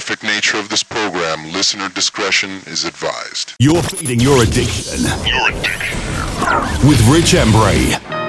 [0.00, 3.52] graphic nature of this program, listener discretion is advised.
[3.58, 5.02] You're feeding your addiction.
[5.26, 6.88] Your addiction.
[6.88, 8.19] With Rich Embry.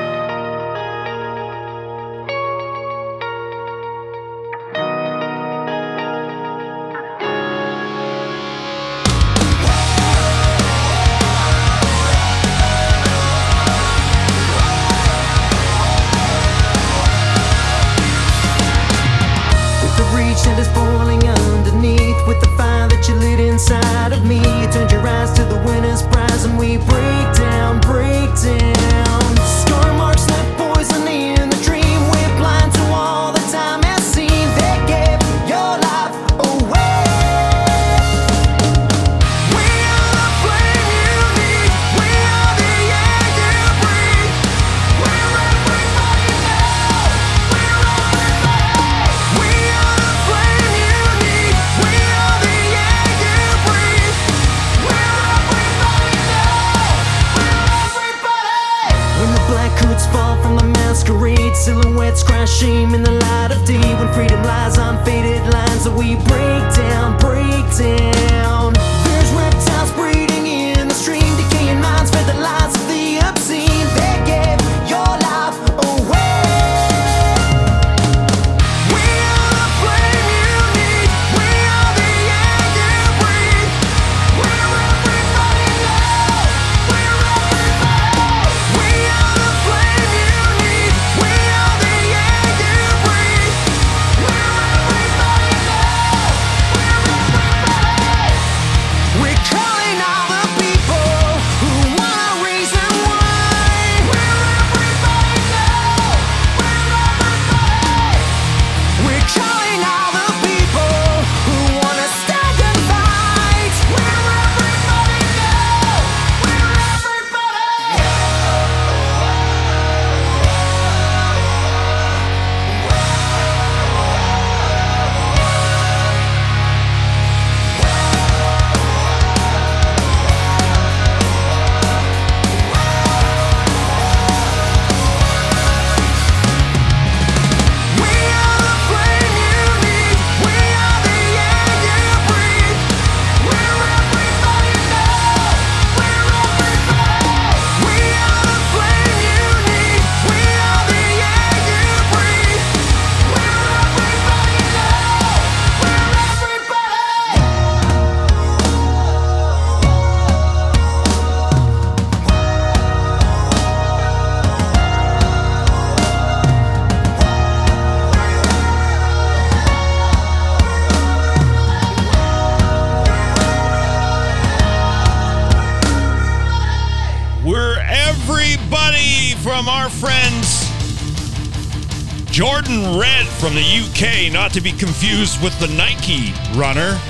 [184.51, 186.99] Not to be confused with the Nike runner.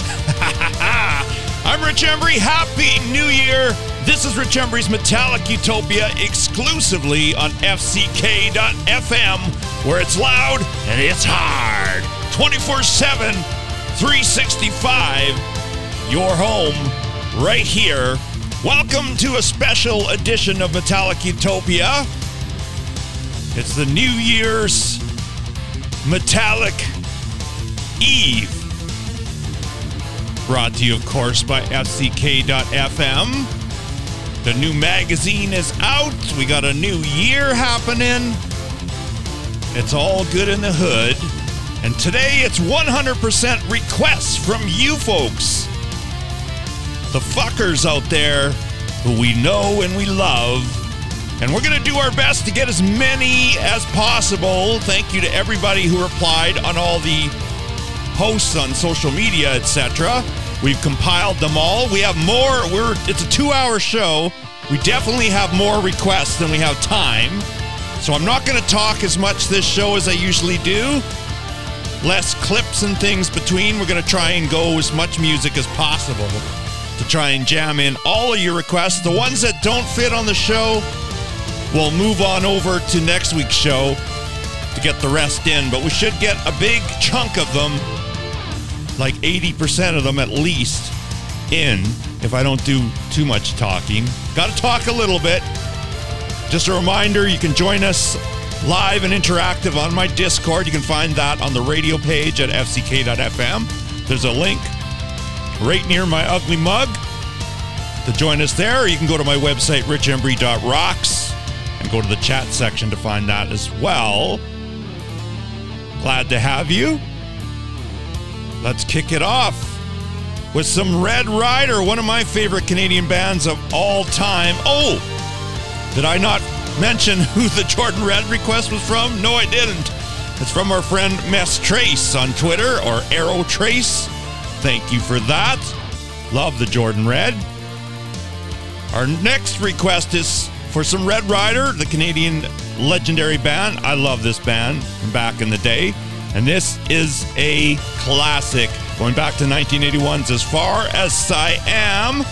[1.66, 2.38] I'm Rich Embry.
[2.38, 3.72] Happy New Year.
[4.06, 9.40] This is Rich Embry's Metallic Utopia exclusively on FCK.FM,
[9.86, 12.04] where it's loud and it's hard.
[12.34, 16.12] 24 7, 365.
[16.12, 16.76] Your home
[17.44, 18.18] right here.
[18.64, 22.06] Welcome to a special edition of Metallic Utopia.
[23.56, 25.00] It's the New Year's
[26.08, 26.76] Metallic
[28.02, 28.50] Eve.
[30.48, 33.26] Brought to you, of course, by FCK.FM.
[34.44, 36.16] The new magazine is out.
[36.38, 38.34] We got a new year happening.
[39.78, 41.16] It's all good in the hood.
[41.86, 45.66] And today it's 100% requests from you folks.
[47.14, 48.52] The fuckers out there
[49.04, 50.64] who we know and we love.
[51.42, 54.80] And we're going to do our best to get as many as possible.
[54.82, 57.30] Thank you to everybody who replied on all the
[58.22, 60.24] posts on social media, etc.
[60.62, 61.90] We've compiled them all.
[61.92, 62.72] We have more.
[62.72, 64.32] We're it's a 2-hour show.
[64.70, 67.32] We definitely have more requests than we have time.
[68.00, 71.02] So I'm not going to talk as much this show as I usually do.
[72.06, 73.80] Less clips and things between.
[73.80, 76.30] We're going to try and go as much music as possible
[77.00, 79.00] to try and jam in all of your requests.
[79.02, 80.80] The ones that don't fit on the show,
[81.74, 83.96] we'll move on over to next week's show
[84.76, 85.72] to get the rest in.
[85.72, 87.72] But we should get a big chunk of them
[89.00, 90.92] like 80% of them at least
[91.52, 91.80] in
[92.22, 94.06] if I don't do too much talking.
[94.36, 95.42] Got to talk a little bit.
[96.50, 98.16] Just a reminder you can join us
[98.68, 100.66] live and interactive on my Discord.
[100.66, 104.08] You can find that on the radio page at fck.fm.
[104.08, 104.62] There's a link
[105.62, 106.90] right near my ugly mug
[108.06, 108.88] to join us there.
[108.88, 111.34] You can go to my website, richembry.rocks,
[111.80, 114.38] and go to the chat section to find that as well.
[116.02, 117.00] Glad to have you.
[118.64, 119.56] Let's kick it off
[120.54, 124.56] with some Red Rider, one of my favorite Canadian bands of all time.
[124.66, 125.00] Oh,
[125.96, 126.42] did I not
[126.80, 129.22] mention who the Jordan Red request was from?
[129.22, 129.92] No, I didn't.
[130.40, 134.08] It's from our friend Mess Trace on Twitter or Arrow Trace.
[134.62, 135.60] Thank you for that.
[136.34, 137.34] Love the Jordan Red.
[138.94, 142.44] Our next request is for some Red Rider, the Canadian
[142.78, 143.80] legendary band.
[143.80, 145.94] I love this band from back in the day.
[146.34, 152.24] And this is a classic going back to 1981's As Far as I Am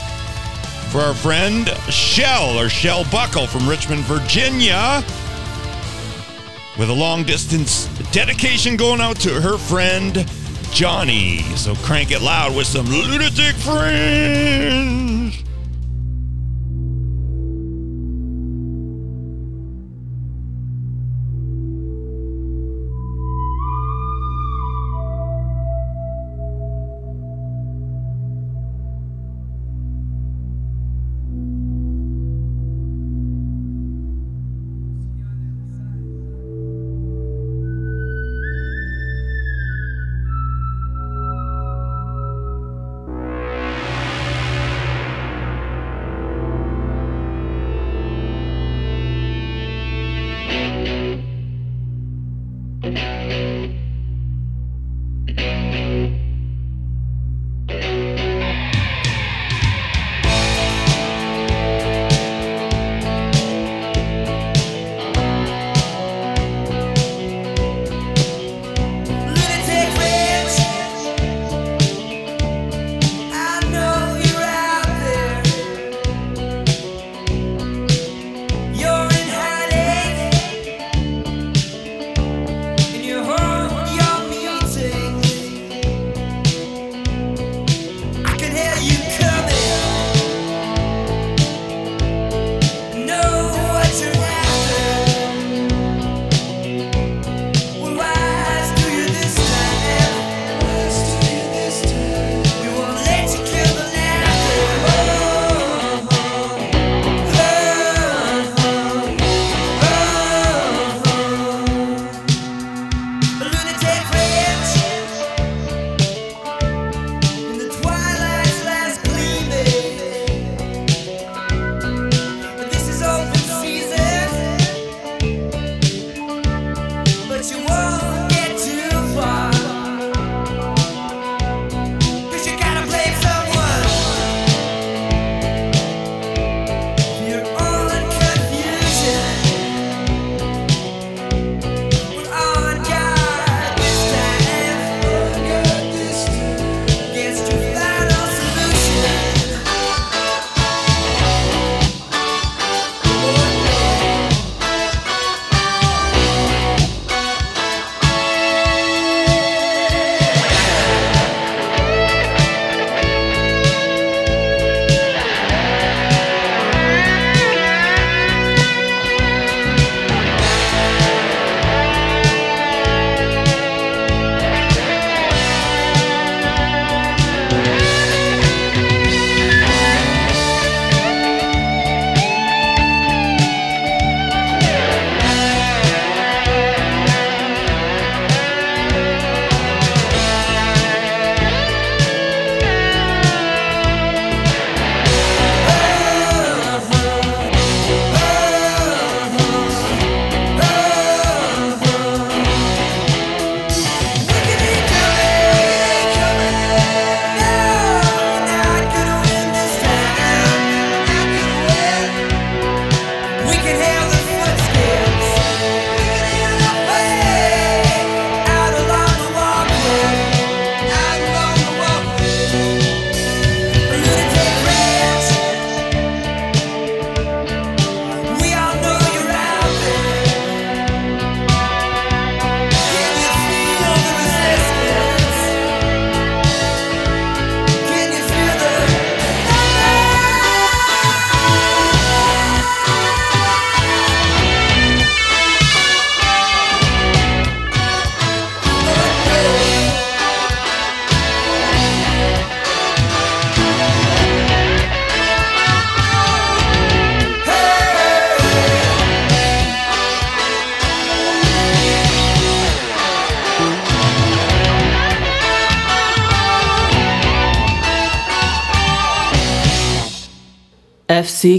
[0.89, 5.03] for our friend Shell or Shell Buckle from Richmond, Virginia.
[6.79, 10.25] With a long distance dedication going out to her friend
[10.71, 11.39] Johnny.
[11.57, 15.18] So crank it loud with some Lunatic Fringe.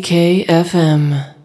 [0.01, 1.40] FCK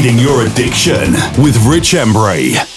[0.00, 2.69] feeding your addiction with Rich Embry.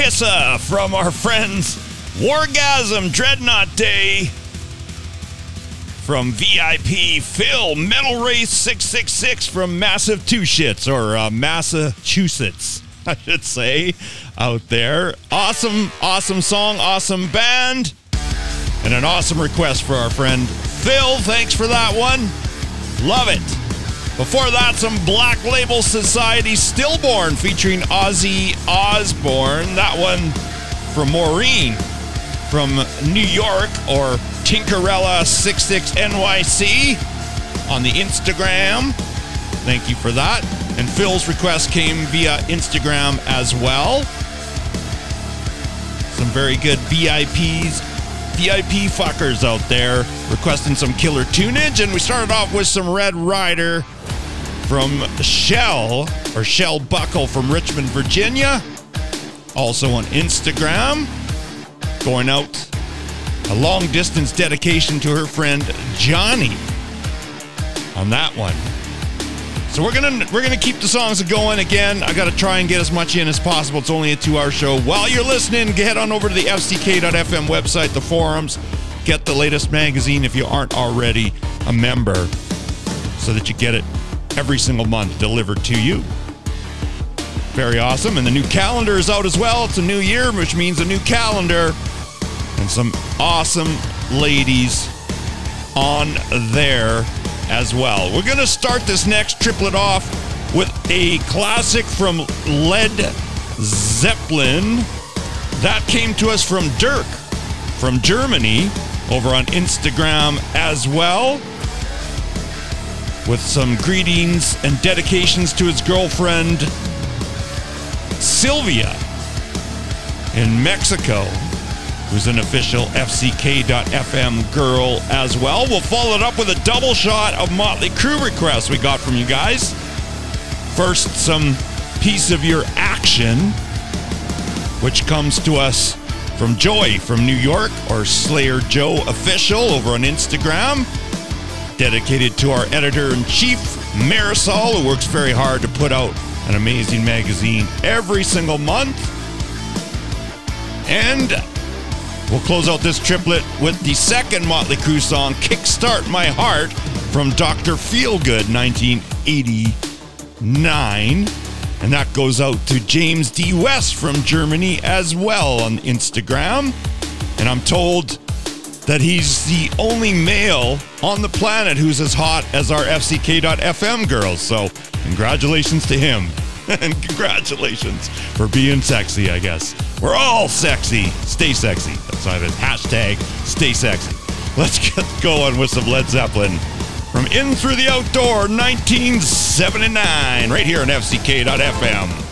[0.00, 1.76] Pissa from our friends
[2.18, 4.30] Wargasm Dreadnought Day
[6.06, 13.44] from VIP Phil Metal Race 666 from Massive Two Shits or uh, Massachusetts, I should
[13.44, 13.92] say,
[14.38, 15.16] out there.
[15.30, 17.92] Awesome, awesome song, awesome band,
[18.84, 21.18] and an awesome request for our friend Phil.
[21.18, 22.20] Thanks for that one.
[23.06, 23.60] Love it.
[24.16, 29.74] Before that, some Black Label Society Stillborn featuring Ozzy Osbourne.
[29.74, 30.30] That one
[30.94, 31.74] from Maureen
[32.50, 32.70] from
[33.12, 34.14] New York or
[34.46, 36.96] Tinkerella66NYC
[37.70, 38.94] on the Instagram.
[39.64, 40.44] Thank you for that.
[40.78, 44.04] And Phil's request came via Instagram as well.
[46.14, 47.82] Some very good VIPs,
[48.36, 51.82] VIP fuckers out there requesting some killer tunage.
[51.82, 53.82] And we started off with some Red Rider
[54.66, 58.62] from Shell or Shell Buckle from Richmond, Virginia.
[59.56, 61.06] Also on Instagram.
[62.04, 62.68] Going out
[63.50, 65.62] a long distance dedication to her friend
[65.96, 66.56] Johnny
[67.96, 68.54] on that one.
[69.72, 72.02] So we're gonna we're gonna keep the songs going again.
[72.02, 73.80] I gotta try and get as much in as possible.
[73.80, 74.80] It's only a two-hour show.
[74.80, 78.58] While you're listening, head on over to the FCK.FM website, the forums,
[79.04, 81.32] get the latest magazine if you aren't already
[81.66, 82.14] a member,
[83.18, 83.84] so that you get it
[84.36, 86.02] every single month delivered to you.
[87.52, 88.16] Very awesome.
[88.16, 89.64] And the new calendar is out as well.
[89.64, 91.74] It's a new year, which means a new calendar
[92.58, 93.76] and some awesome
[94.12, 94.88] ladies
[95.76, 96.14] on
[96.52, 97.04] there
[97.48, 98.14] as well.
[98.14, 100.04] We're going to start this next triplet off
[100.54, 102.92] with a classic from Led
[103.58, 104.76] Zeppelin.
[105.60, 107.06] That came to us from Dirk
[107.78, 108.70] from Germany
[109.10, 111.34] over on Instagram as well.
[113.28, 116.60] With some greetings and dedications to his girlfriend,
[118.20, 118.96] Sylvia,
[120.34, 121.26] in Mexico
[122.10, 125.64] who's an official FCK.FM girl as well.
[125.68, 129.14] We'll follow it up with a double shot of Motley Crue requests we got from
[129.14, 129.72] you guys.
[130.76, 131.54] First, some
[132.00, 133.38] piece of your action,
[134.82, 135.94] which comes to us
[136.36, 140.84] from Joy from New York, or Slayer Joe Official over on Instagram.
[141.78, 143.58] Dedicated to our editor in chief,
[143.92, 146.12] Marisol, who works very hard to put out
[146.50, 148.96] an amazing magazine every single month.
[150.88, 151.32] And
[152.30, 156.72] We'll close out this triplet with the second Motley Crue song, Kickstart My Heart,
[157.10, 157.72] from Dr.
[157.72, 161.28] Feelgood, 1989.
[161.82, 163.52] And that goes out to James D.
[163.52, 166.72] West from Germany as well on Instagram.
[167.40, 168.20] And I'm told
[168.86, 174.40] that he's the only male on the planet who's as hot as our FCK.FM girls.
[174.40, 174.68] So,
[175.02, 176.28] congratulations to him.
[176.80, 179.74] and congratulations for being sexy, I guess.
[180.00, 181.10] We're all sexy.
[181.26, 181.92] Stay sexy.
[181.92, 182.52] That's why it.
[182.52, 184.14] Hashtag stay sexy.
[184.56, 186.56] Let's get going with some Led Zeppelin
[187.10, 192.29] from In Through the Outdoor 1979, right here on FCK.FM.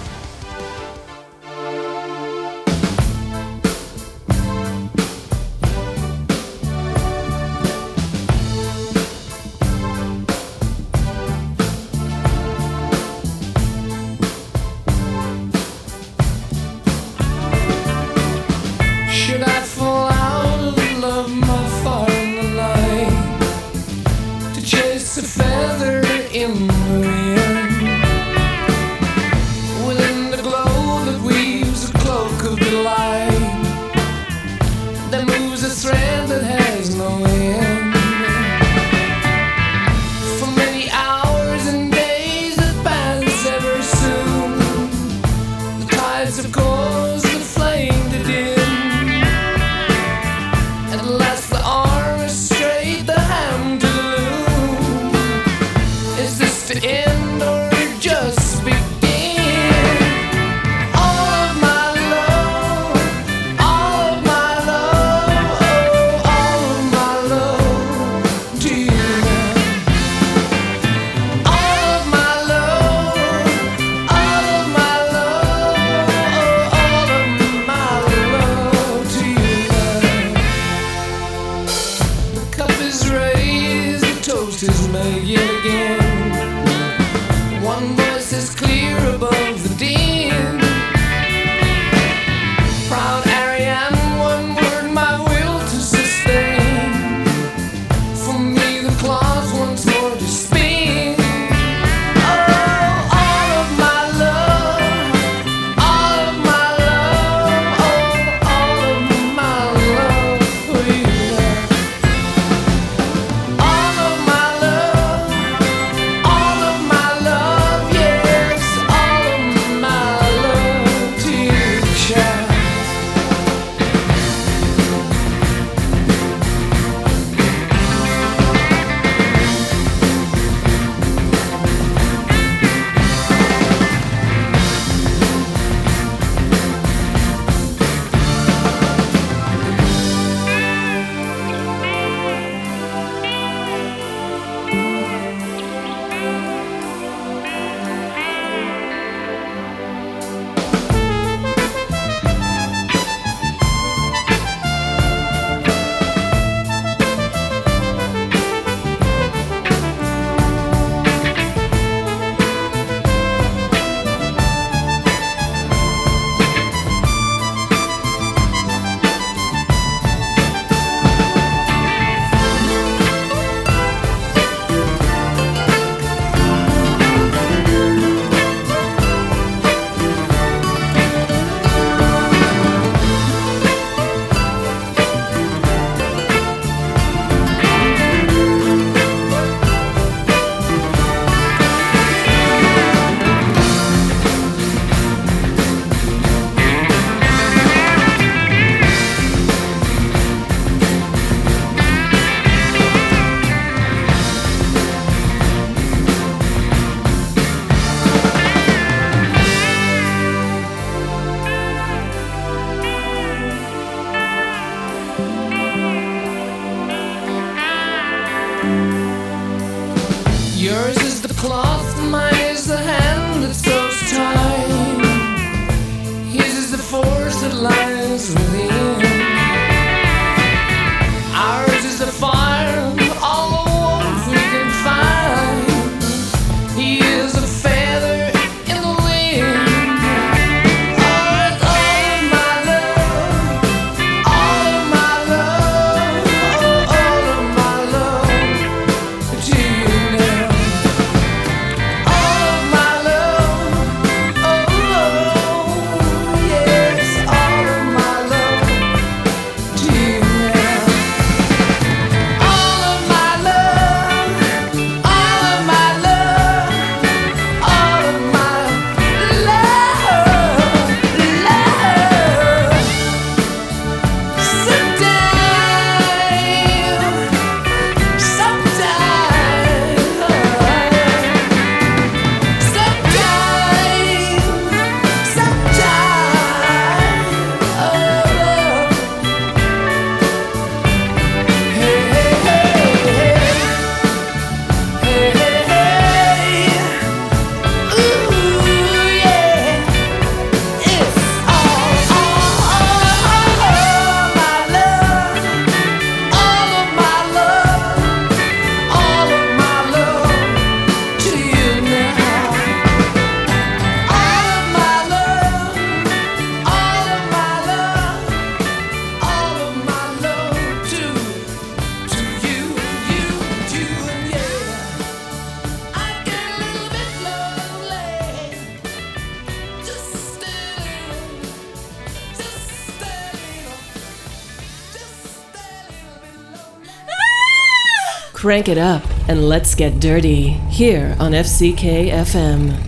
[338.49, 342.88] Crank it up and let's get dirty here on FCK FM.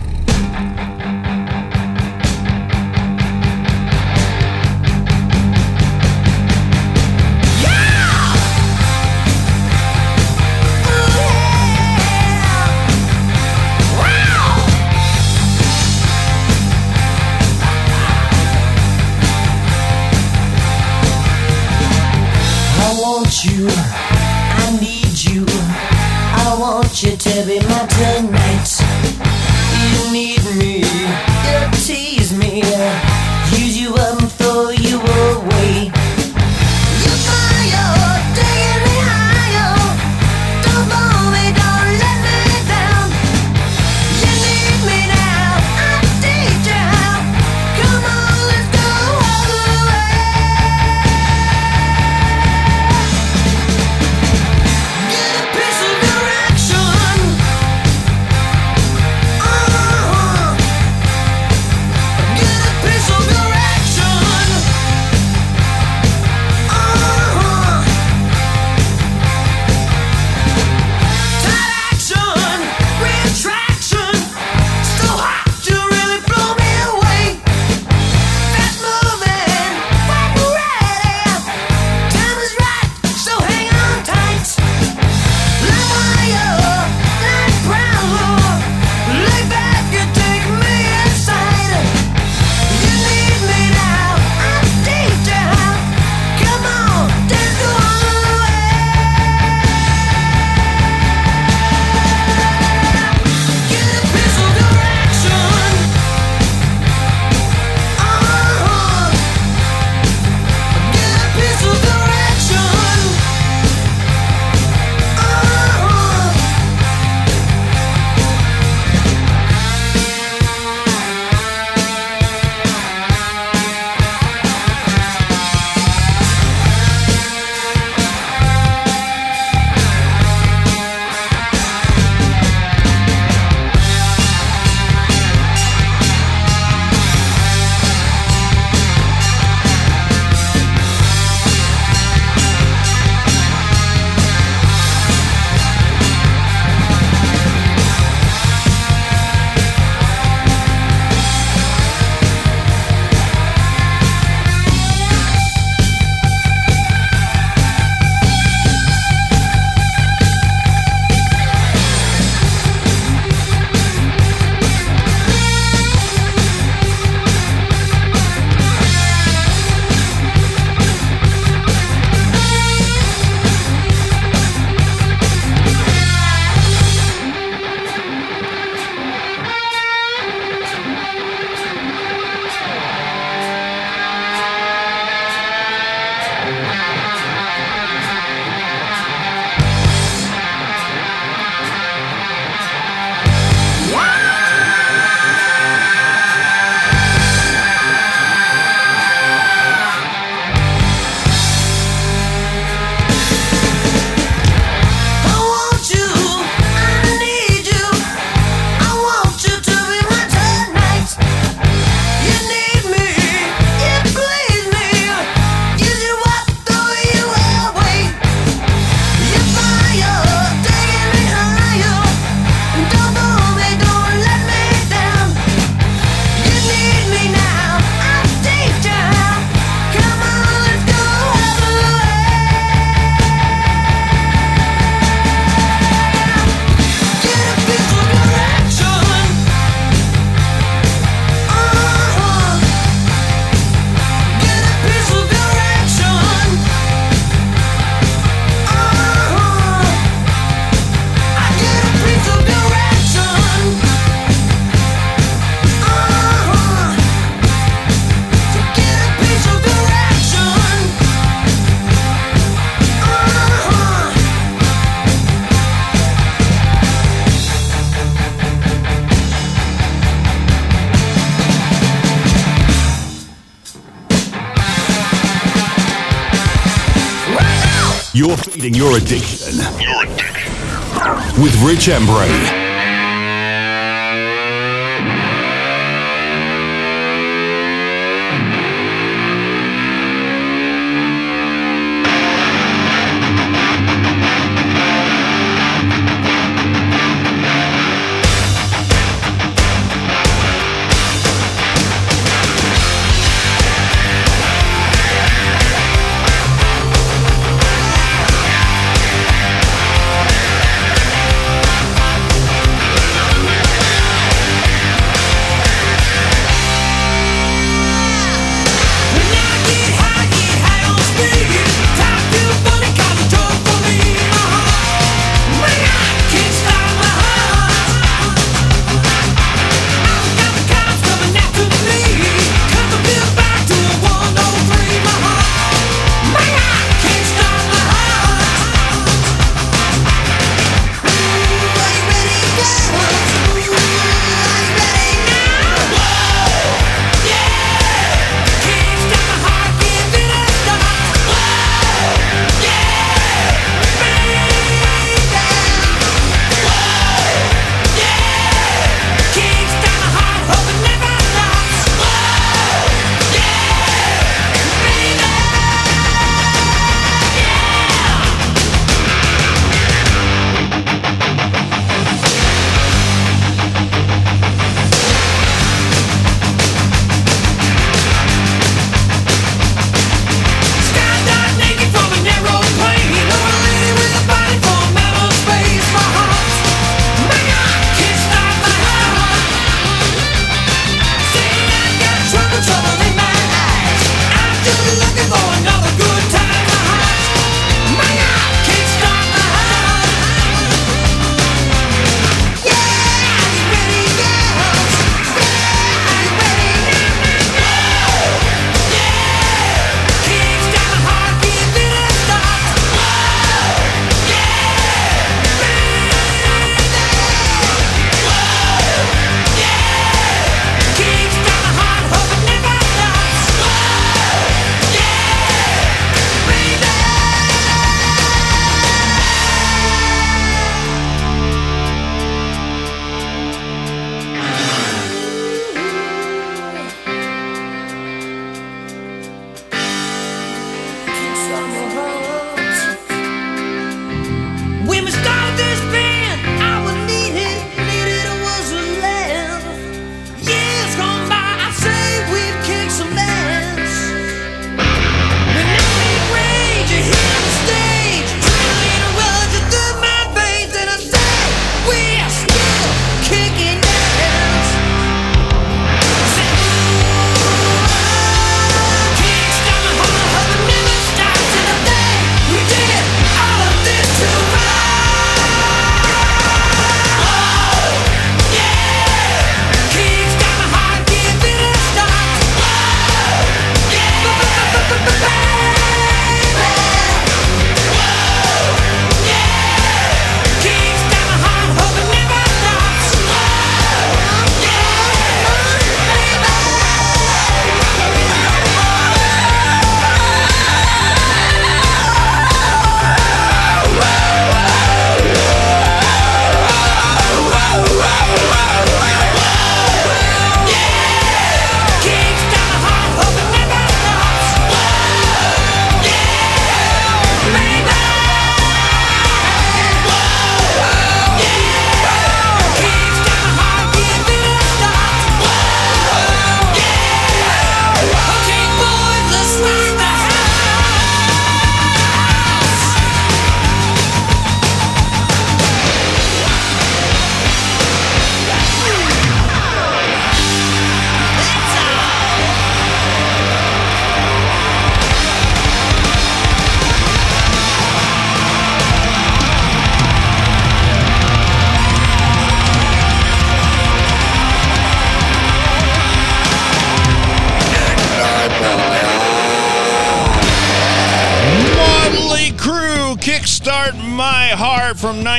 [278.91, 279.55] Your addiction.
[279.79, 281.41] Your addiction.
[281.41, 282.40] With Rich Embry.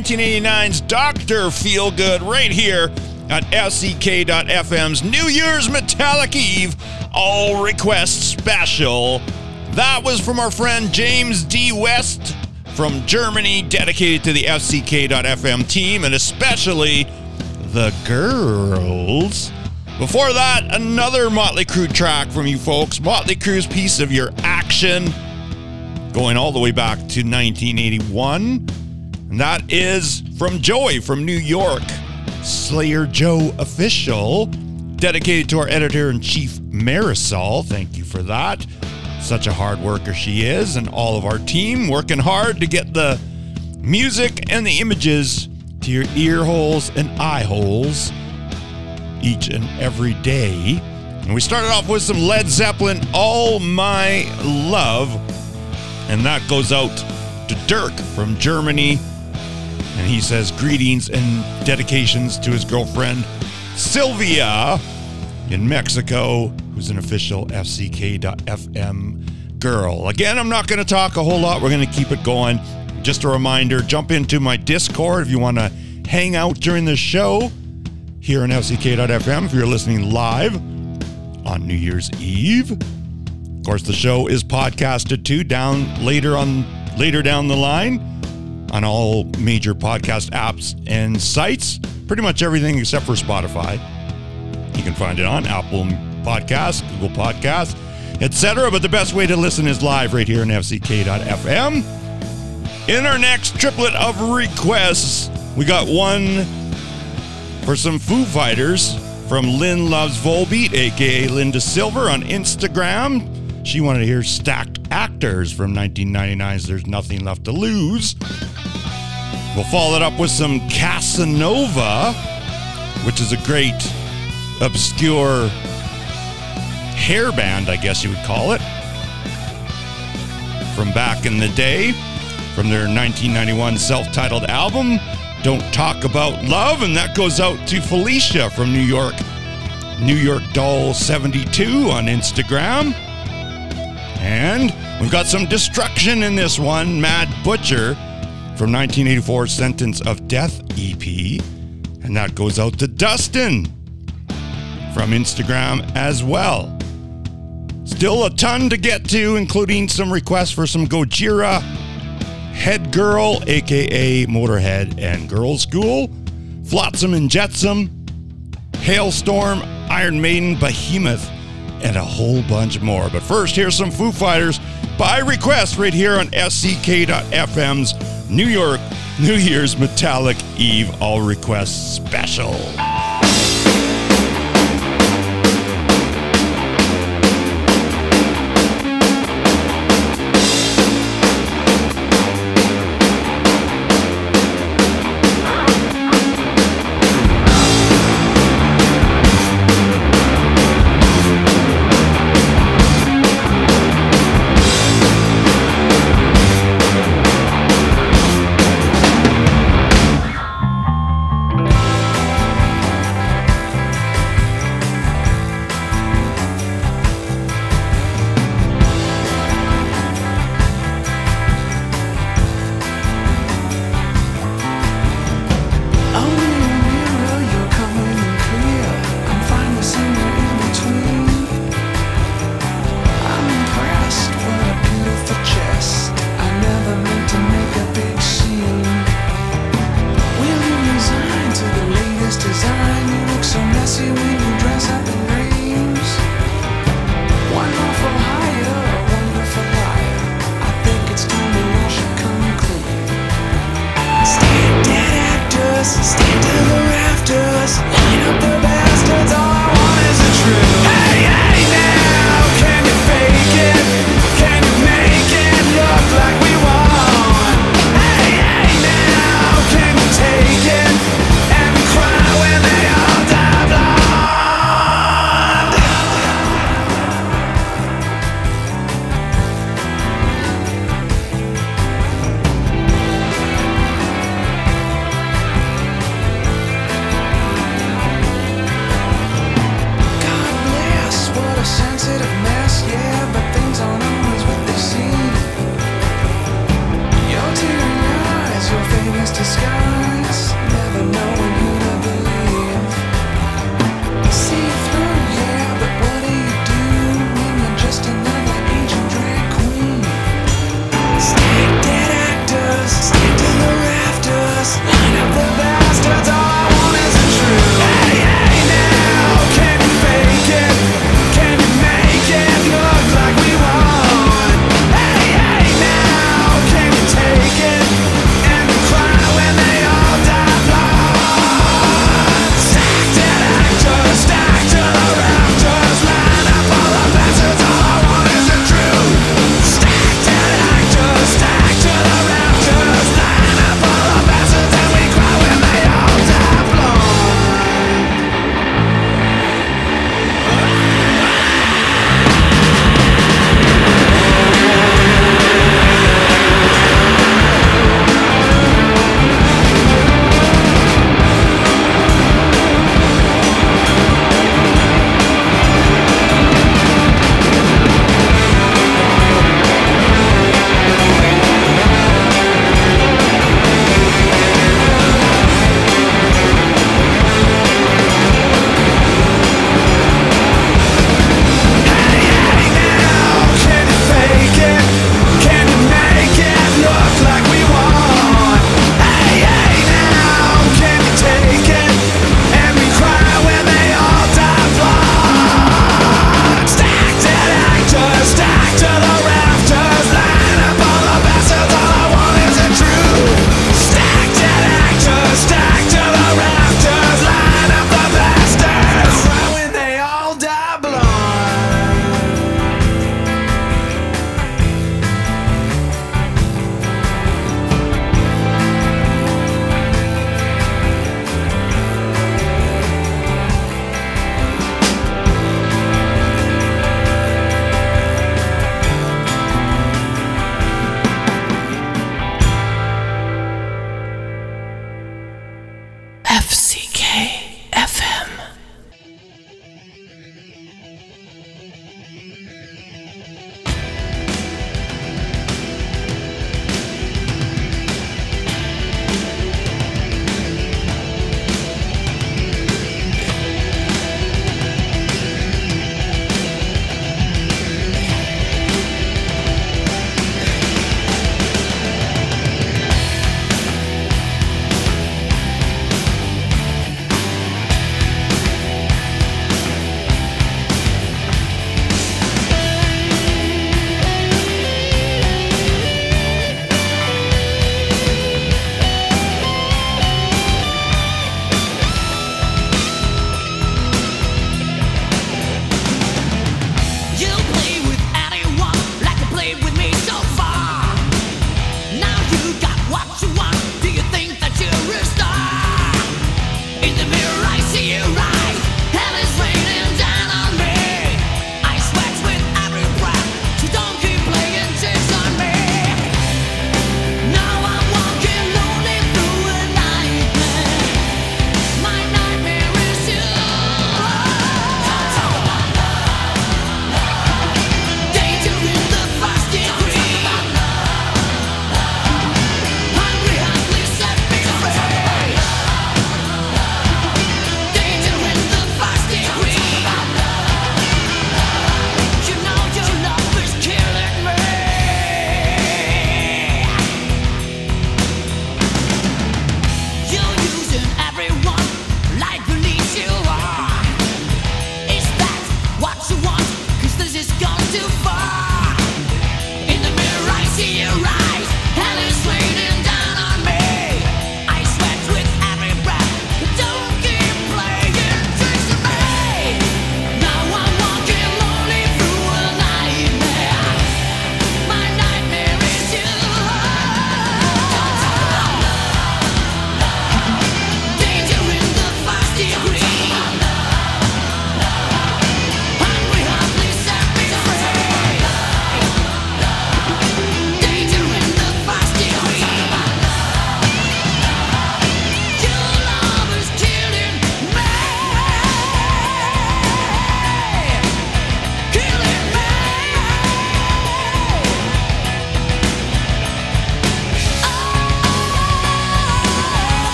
[0.00, 1.48] 1989's Dr.
[1.50, 2.90] Feelgood right here
[3.28, 6.74] at FCK.FM's New Year's Metallic Eve
[7.12, 9.18] All Request Special.
[9.72, 11.72] That was from our friend James D.
[11.72, 12.34] West
[12.74, 17.04] from Germany, dedicated to the FCK.FM team and especially
[17.72, 19.52] the girls.
[19.98, 23.02] Before that, another Motley Crue track from you folks.
[23.02, 25.12] Motley Crue's Piece of Your Action,
[26.14, 28.69] going all the way back to 1981.
[29.30, 31.82] And that is from Joey from New York,
[32.42, 34.46] Slayer Joe Official,
[34.96, 37.64] dedicated to our editor in chief, Marisol.
[37.64, 38.66] Thank you for that.
[39.20, 42.92] Such a hard worker she is, and all of our team working hard to get
[42.92, 43.20] the
[43.78, 45.48] music and the images
[45.82, 48.10] to your ear holes and eye holes
[49.22, 50.80] each and every day.
[51.22, 55.08] And we started off with some Led Zeppelin, All My Love.
[56.10, 56.96] And that goes out
[57.48, 58.98] to Dirk from Germany.
[60.00, 63.22] And he says greetings and dedications to his girlfriend,
[63.76, 64.80] Sylvia,
[65.50, 68.80] in Mexico, who's an official FCK.FM
[69.60, 70.08] girl.
[70.08, 71.60] Again, I'm not going to talk a whole lot.
[71.60, 72.58] We're going to keep it going.
[73.02, 75.70] Just a reminder jump into my Discord if you want to
[76.08, 77.52] hang out during the show
[78.20, 80.56] here on FCK.FM if you're listening live
[81.46, 82.70] on New Year's Eve.
[82.72, 86.64] Of course, the show is podcasted too down later on
[86.96, 88.06] later down the line
[88.70, 91.78] on all major podcast apps and sites.
[92.06, 93.74] Pretty much everything except for Spotify.
[94.76, 95.84] You can find it on Apple
[96.24, 97.76] Podcasts, Google Podcasts,
[98.22, 98.70] etc.
[98.70, 101.84] But the best way to listen is live right here on FCK.FM.
[102.88, 106.44] In our next triplet of requests, we got one
[107.64, 108.96] for some Foo Fighters
[109.28, 113.39] from Lynn Loves Volbeat, aka Linda Silver on Instagram.
[113.70, 118.16] She wanted to hear Stacked Actors from 1999's There's Nothing Left to Lose.
[119.54, 122.12] We'll follow it up with some Casanova,
[123.06, 123.80] which is a great
[124.60, 125.46] obscure
[126.96, 128.60] hair band, I guess you would call it,
[130.74, 131.92] from back in the day,
[132.56, 134.98] from their 1991 self titled album.
[135.44, 139.14] Don't Talk About Love, and that goes out to Felicia from New York,
[140.00, 143.09] New York Doll 72 on Instagram.
[144.20, 147.94] And we've got some destruction in this one, Mad Butcher
[148.56, 151.40] from 1984 Sentence of Death EP,
[152.04, 153.64] and that goes out to Dustin
[154.92, 156.76] from Instagram as well.
[157.84, 161.60] Still a ton to get to, including some requests for some Gojira
[162.52, 166.10] Head Girl, aka Motorhead and Girl School,
[166.64, 167.88] Flotsam and Jetsam,
[168.72, 171.26] Halestorm, Iron Maiden, Behemoth,
[171.82, 173.08] and a whole bunch more.
[173.10, 174.60] But first, here's some Foo Fighters
[174.98, 177.94] by request right here on FCK.FM's
[178.30, 178.80] New York
[179.20, 182.54] New Year's Metallic Eve All Requests Special.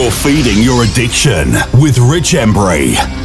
[0.00, 3.17] You're feeding your addiction with Rich Embry.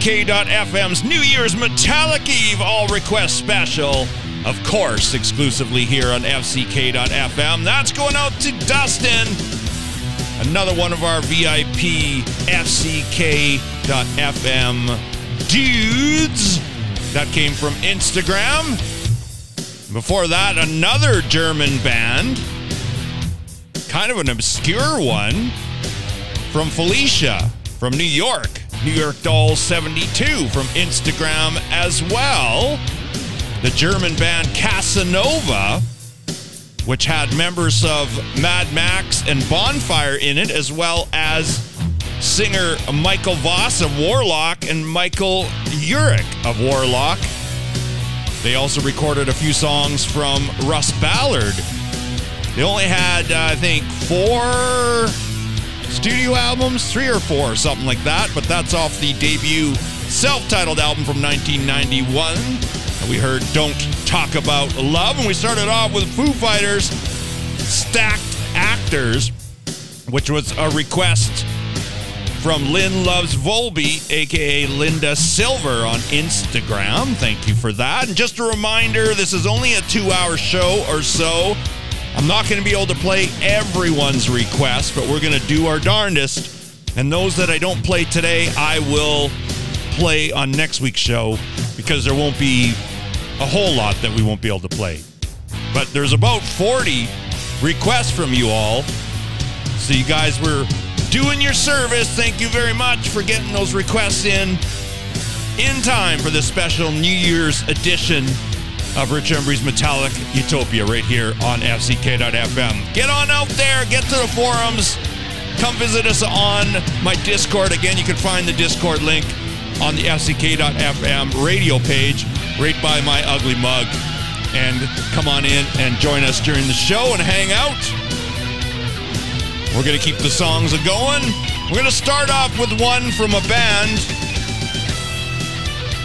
[0.00, 4.06] FCK.FM's New Year's Metallic Eve All Request Special.
[4.46, 7.64] Of course, exclusively here on FCK.FM.
[7.64, 9.28] That's going out to Dustin.
[10.48, 13.48] Another one of our VIP FCK.FM
[15.50, 16.58] dudes.
[17.12, 18.78] That came from Instagram.
[19.92, 22.40] Before that, another German band.
[23.90, 25.50] Kind of an obscure one
[26.52, 28.59] from Felicia from New York.
[28.84, 32.78] New York Doll 72 from Instagram as well.
[33.62, 35.82] The German band Casanova,
[36.86, 38.10] which had members of
[38.40, 41.58] Mad Max and Bonfire in it, as well as
[42.20, 47.18] singer Michael Voss of Warlock and Michael Eurich of Warlock.
[48.42, 51.54] They also recorded a few songs from Russ Ballard.
[52.56, 55.29] They only had, uh, I think, four
[55.90, 60.78] studio albums, three or four, something like that, but that's off the debut self titled
[60.78, 62.36] album from 1991.
[62.36, 66.90] And we heard Don't Talk About Love, and we started off with Foo Fighters
[67.60, 69.30] Stacked Actors,
[70.10, 71.44] which was a request
[72.42, 77.14] from Lynn Loves Volbeat, aka Linda Silver on Instagram.
[77.16, 78.08] Thank you for that.
[78.08, 81.54] And just a reminder this is only a two hour show or so.
[82.16, 85.66] I'm not going to be able to play everyone's request, but we're going to do
[85.66, 86.58] our darndest.
[86.96, 89.30] And those that I don't play today, I will
[89.92, 91.38] play on next week's show
[91.76, 92.72] because there won't be
[93.40, 95.00] a whole lot that we won't be able to play.
[95.72, 97.08] But there's about 40
[97.62, 98.82] requests from you all.
[99.78, 100.66] So you guys were
[101.10, 102.08] doing your service.
[102.16, 104.58] Thank you very much for getting those requests in
[105.58, 108.24] in time for this special New Year's edition
[108.96, 112.94] of Rich Embry's Metallic Utopia right here on FCK.FM.
[112.94, 114.96] Get on out there, get to the forums,
[115.58, 116.66] come visit us on
[117.04, 117.72] my Discord.
[117.72, 119.24] Again, you can find the Discord link
[119.80, 122.24] on the FCK.FM radio page
[122.58, 123.86] right by my ugly mug.
[124.52, 124.80] And
[125.12, 127.78] come on in and join us during the show and hang out.
[129.76, 131.22] We're going to keep the songs going.
[131.70, 133.98] We're going to start off with one from a band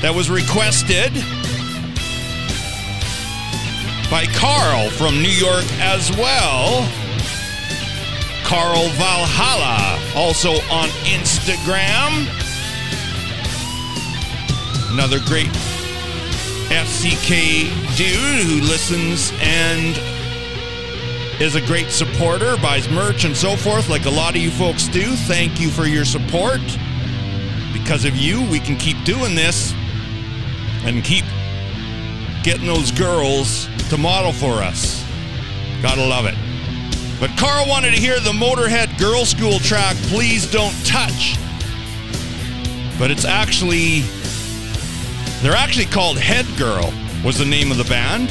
[0.01, 1.11] that was requested
[4.09, 6.87] by Carl from New York as well.
[8.43, 12.27] Carl Valhalla, also on Instagram.
[14.91, 15.49] Another great
[16.69, 19.97] FCK dude who listens and
[21.41, 24.87] is a great supporter, buys merch and so forth, like a lot of you folks
[24.87, 25.15] do.
[25.15, 26.61] Thank you for your support.
[27.73, 29.73] Because of you, we can keep doing this
[30.85, 31.25] and keep
[32.43, 35.03] getting those girls to model for us.
[35.81, 36.35] Gotta love it.
[37.19, 41.37] But Carl wanted to hear the Motorhead Girl School track, Please Don't Touch.
[42.99, 44.01] But it's actually,
[45.41, 48.29] they're actually called Head Girl, was the name of the band.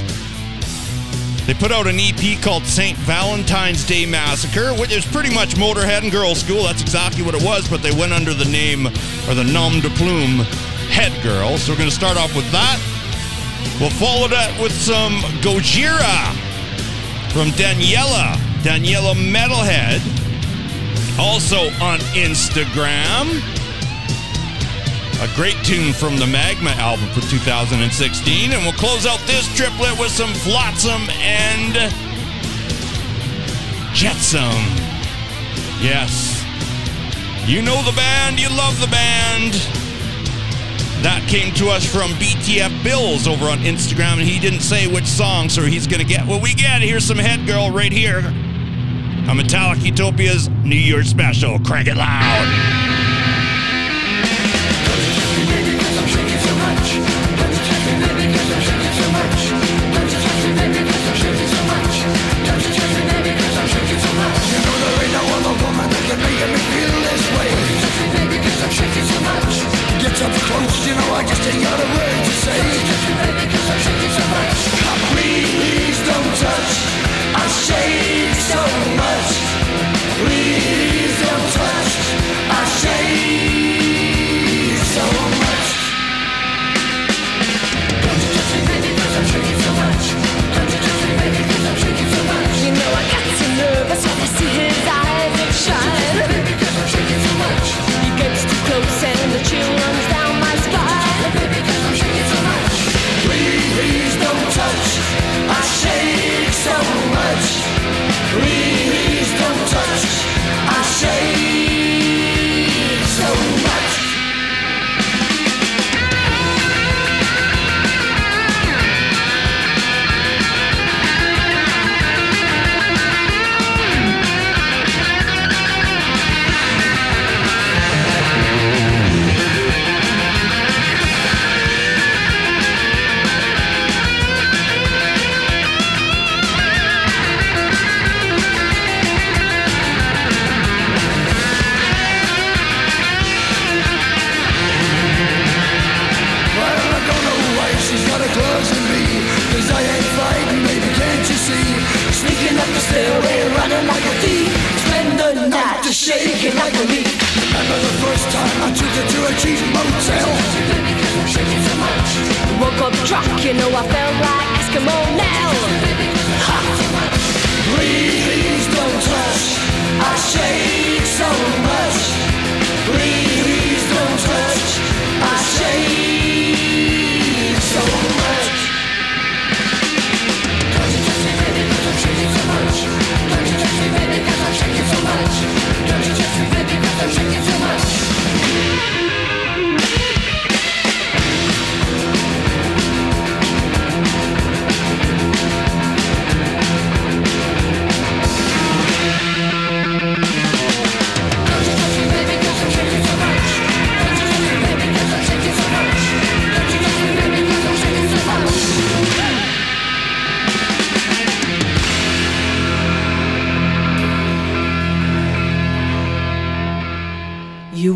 [1.47, 2.97] They put out an EP called St.
[2.99, 6.65] Valentine's Day Massacre, which is pretty much Motorhead and Girl School.
[6.65, 9.91] That's exactly what it was, but they went under the name or the nom de
[9.91, 10.41] plume
[10.89, 11.59] Head Girl.
[11.59, 12.94] So we're going to start off with that.
[13.81, 16.33] We'll follow that with some Gojira
[17.35, 19.99] from Daniela, Daniela Metalhead,
[21.19, 23.43] also on Instagram.
[25.21, 28.53] A great tune from the Magma album for 2016.
[28.53, 31.75] And we'll close out this triplet with some Flotsam and
[33.93, 34.55] Jetsam.
[35.83, 36.45] Yes.
[37.47, 39.84] You know the band, you love the band.
[41.05, 45.05] That came to us from BTF Bills over on Instagram, and he didn't say which
[45.05, 46.81] song, so he's gonna get what we get.
[46.81, 48.21] Here's some Head Girl right here.
[49.29, 51.59] A Metallic Utopia's New Year's special.
[51.59, 52.84] Crank it loud.
[70.15, 72.61] Get up close, you know I just ain't got a word to say.
[75.11, 76.73] Please don't touch.
[77.35, 78.63] I shake so
[78.95, 79.31] much.
[80.23, 81.91] Please don't touch.
[82.47, 82.63] I
[84.95, 85.05] so
[85.43, 85.71] much.
[87.99, 90.05] Don't you touch me, baby, cause I'm shaking so much.
[90.55, 91.15] Don't touch me,
[91.67, 92.55] I'm shaking so much.
[92.63, 93.05] You know I
[93.35, 96.17] so nervous when I see his eyes shine.
[96.31, 97.67] Baby, cause I'm shaking so much.
[97.99, 99.84] He gets too close and the chill
[155.95, 157.07] shaking like a leaf.
[157.39, 160.29] Remember the first time I took her to a cheap motel?
[162.61, 165.51] Woke up drunk, you know I felt like Eskimo now.
[166.47, 166.59] Ha.
[167.71, 169.43] Please don't touch,
[170.03, 171.31] I shake so
[171.63, 171.99] much.
[172.91, 173.24] Please
[186.45, 189.04] stupid because I'm drinking too much.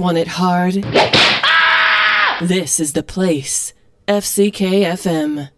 [0.08, 0.82] want it hard?
[0.86, 2.38] Ah!
[2.40, 3.74] This is the place.
[4.06, 5.50] FCK FM.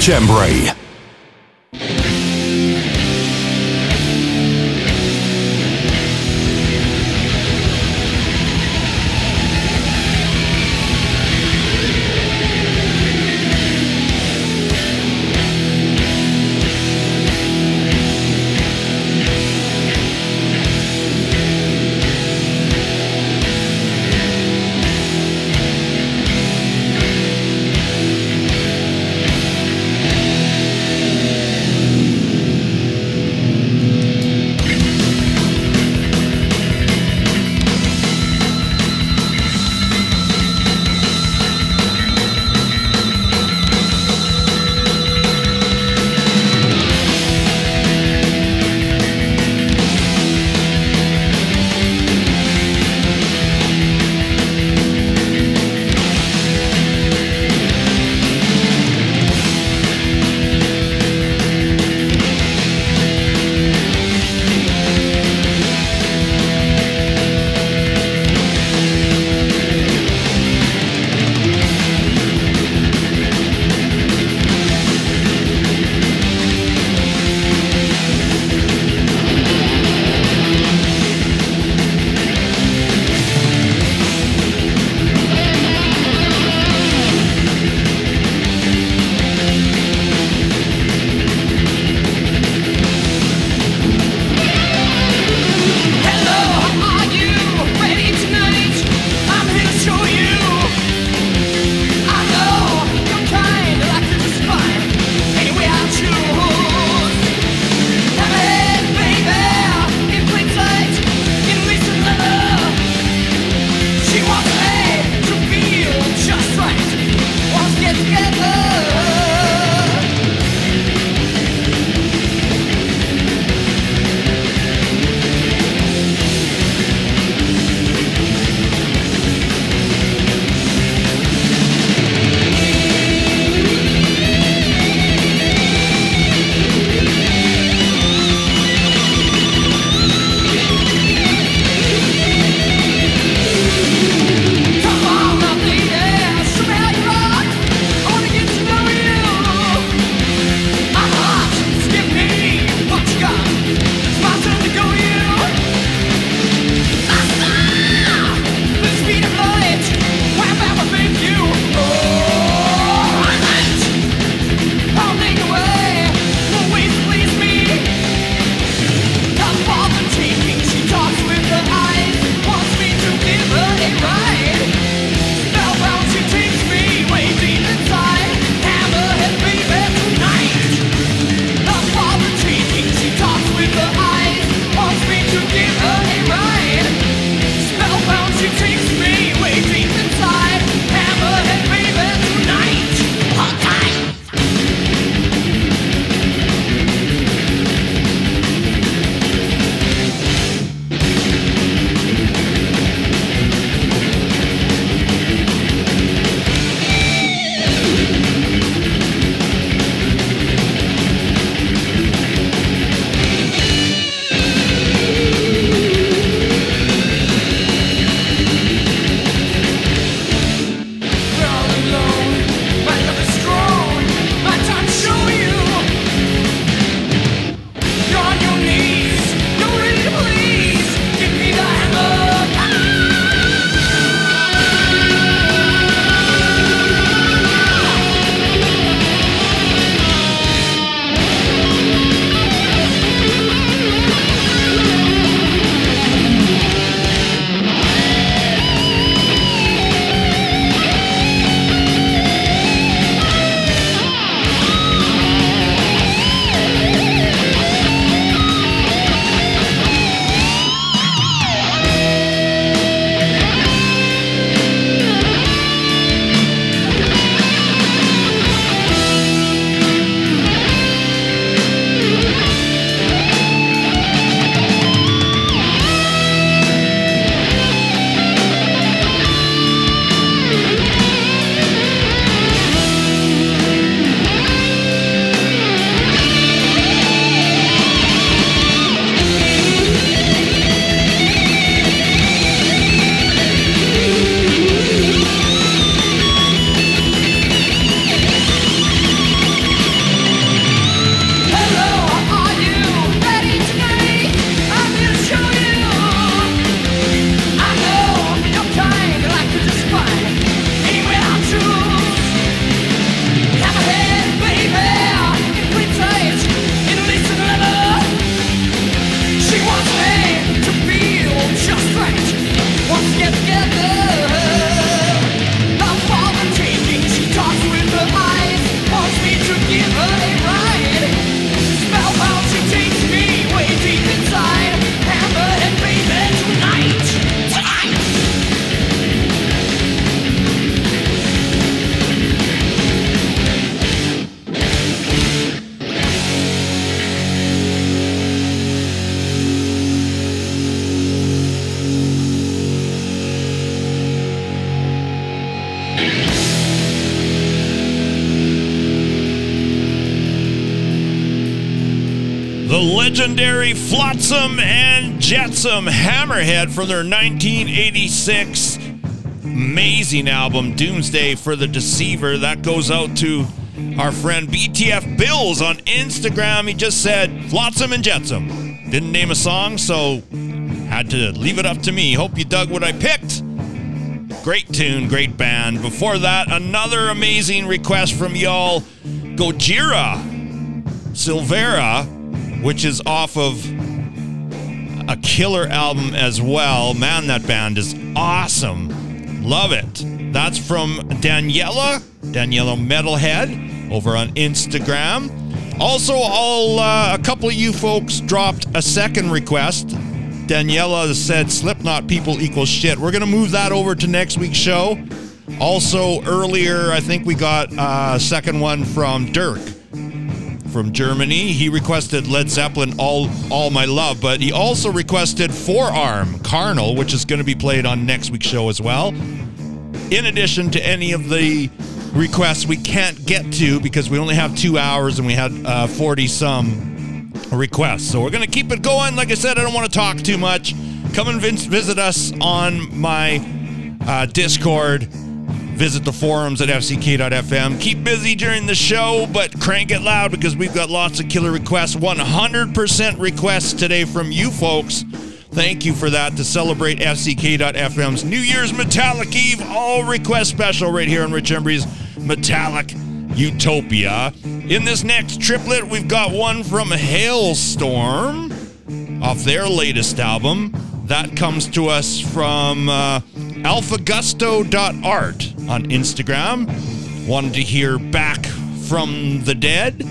[0.00, 0.69] Chembray.
[364.10, 368.76] Flotsam and Jetsam Hammerhead from their 1986
[369.44, 372.38] amazing album Doomsday for the Deceiver.
[372.38, 373.46] That goes out to
[374.00, 376.66] our friend BTF Bills on Instagram.
[376.66, 378.48] He just said Flotsam and Jetsam.
[378.90, 380.22] Didn't name a song, so
[380.88, 382.12] had to leave it up to me.
[382.14, 383.44] Hope you dug what I picked.
[384.42, 385.82] Great tune, great band.
[385.82, 388.80] Before that, another amazing request from y'all
[389.36, 390.20] Gojira
[391.12, 392.04] Silvera,
[392.60, 393.79] which is off of
[395.10, 396.94] a killer album as well.
[396.94, 399.42] Man, that band is awesome.
[399.42, 400.32] Love it.
[400.32, 405.80] That's from Daniela, Daniela Metalhead, over on Instagram.
[405.80, 409.88] Also, all uh, a couple of you folks dropped a second request.
[410.46, 412.96] Daniela said Slipknot people equal shit.
[412.96, 414.96] We're gonna move that over to next week's show.
[415.60, 419.60] Also, earlier, I think we got a second one from Dirk
[420.70, 421.52] from Germany.
[421.52, 427.12] He requested Led Zeppelin All All My Love, but he also requested Forearm Carnal, which
[427.12, 429.08] is going to be played on next week's show as well.
[430.10, 431.68] In addition to any of the
[432.12, 435.52] requests we can't get to because we only have two hours and we had
[435.90, 438.10] 40 some requests.
[438.10, 439.16] So we're going to keep it going.
[439.16, 440.74] Like I said, I don't want to talk too much.
[441.14, 445.08] Come and vis- visit us on my uh, Discord
[445.80, 447.80] visit the forums at fck.fm.
[447.80, 451.50] Keep busy during the show, but crank it loud because we've got lots of killer
[451.50, 451.96] requests.
[451.96, 455.04] 100% requests today from you folks.
[455.52, 461.08] Thank you for that to celebrate FCK.FM's New Year's Metallic Eve all request special right
[461.08, 461.86] here on Rich Embry's
[462.18, 462.92] Metallic
[463.34, 464.34] Utopia.
[464.44, 468.52] In this next triplet, we've got one from Halestorm
[469.22, 470.74] off their latest album.
[471.06, 473.20] That comes to us from uh,
[473.62, 477.26] alphagusto.art on Instagram.
[477.26, 480.02] Wanted to hear Back from the Dead.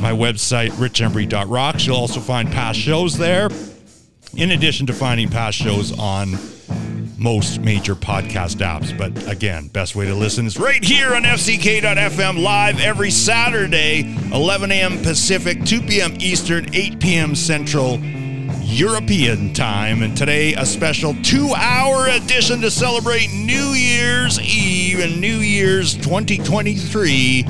[0.00, 1.84] my website, richembry.rocks.
[1.84, 3.50] You'll also find past shows there,
[4.34, 6.38] in addition to finding past shows on
[7.18, 8.96] most major podcast apps.
[8.96, 14.72] But again, best way to listen is right here on FCK.FM live every Saturday, 11
[14.72, 15.02] a.m.
[15.02, 16.16] Pacific, 2 p.m.
[16.20, 17.34] Eastern, 8 p.m.
[17.34, 17.98] Central.
[18.72, 25.20] European time, and today a special two hour edition to celebrate New Year's Eve and
[25.20, 27.42] New Year's 2023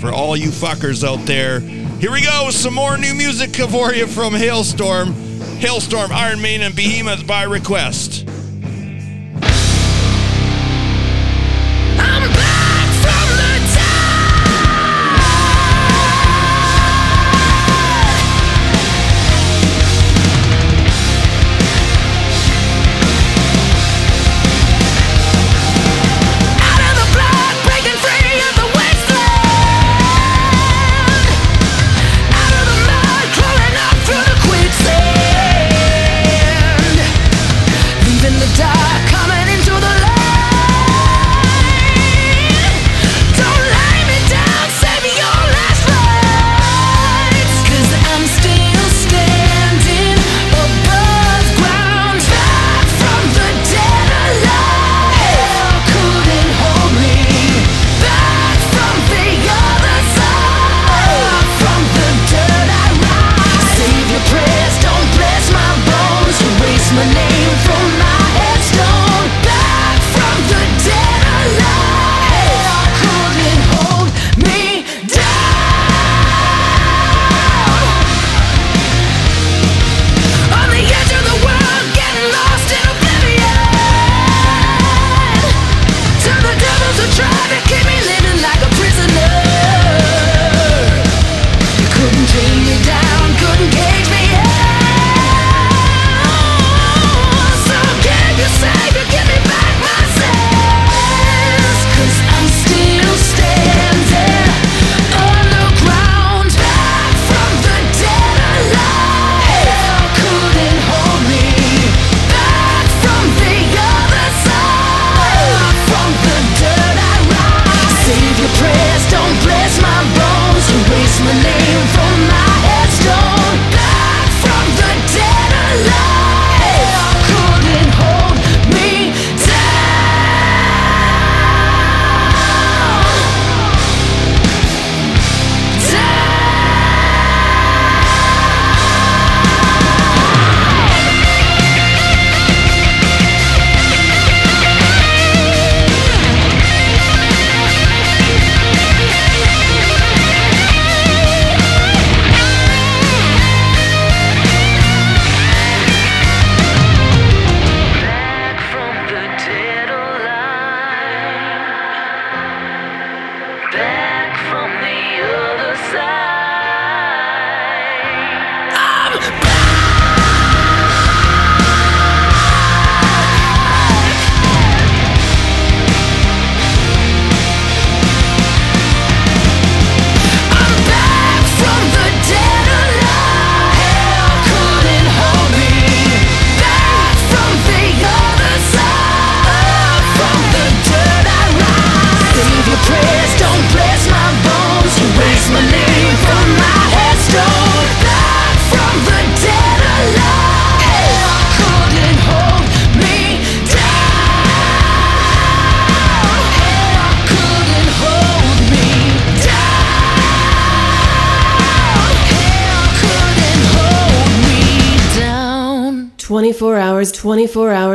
[0.00, 1.60] for all you fuckers out there.
[1.60, 5.12] Here we go, some more new music for you from Halestorm.
[5.60, 8.19] Halestorm, Iron Maiden, and Behemoth by request.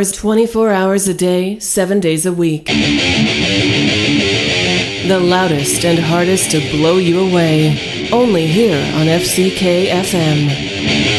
[0.06, 2.66] Hours, 24 hours a day, 7 days a week.
[5.08, 8.10] The loudest and hardest to blow you away.
[8.12, 11.15] Only here on FCK FM.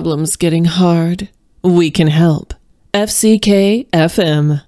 [0.00, 1.28] Problems getting hard?
[1.62, 2.54] We can help.
[2.94, 4.62] FCK FM.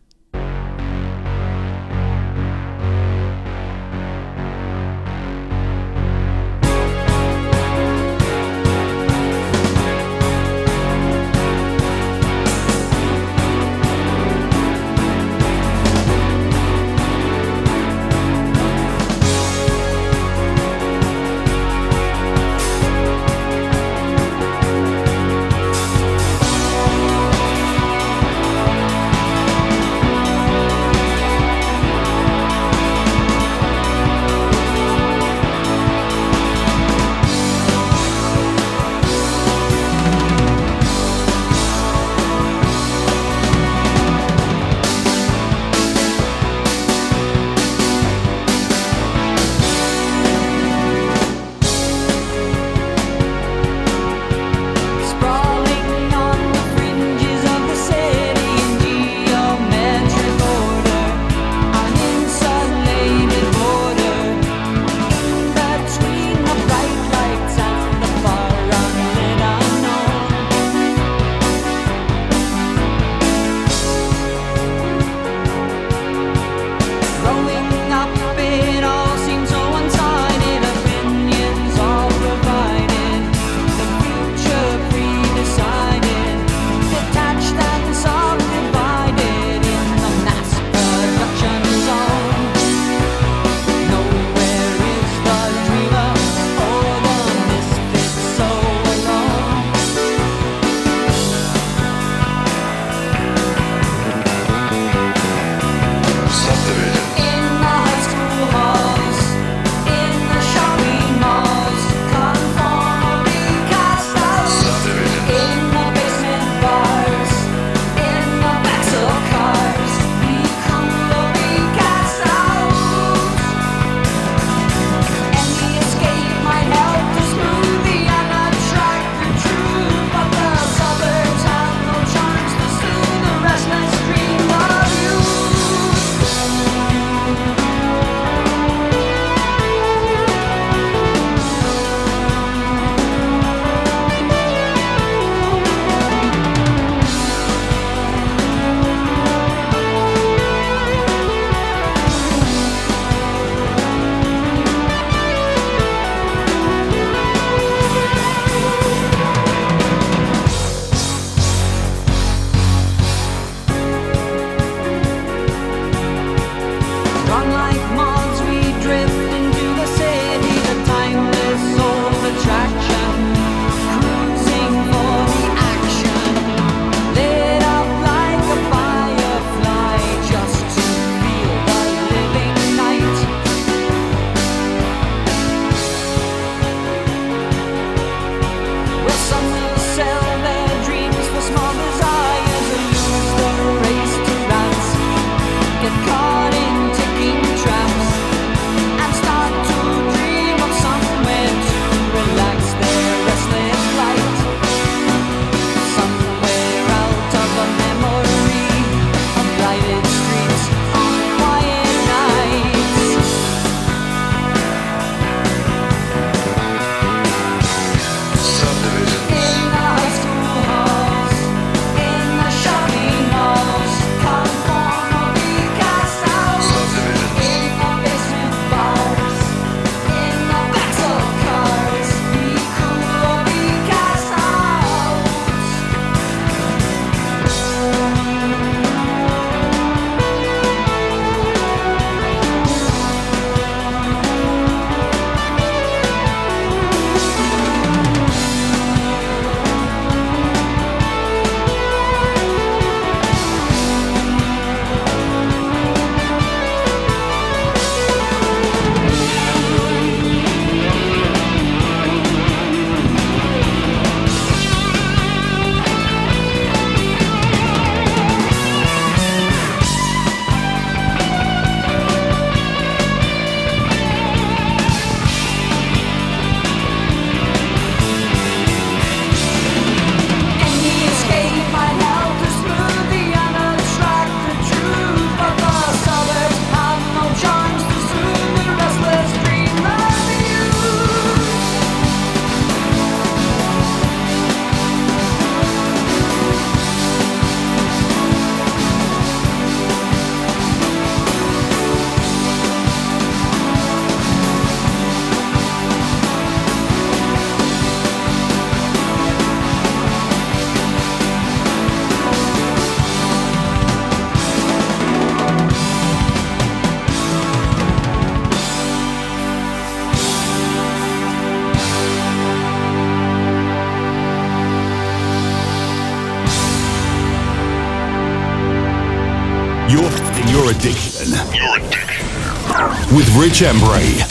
[333.39, 334.22] Rich Embry.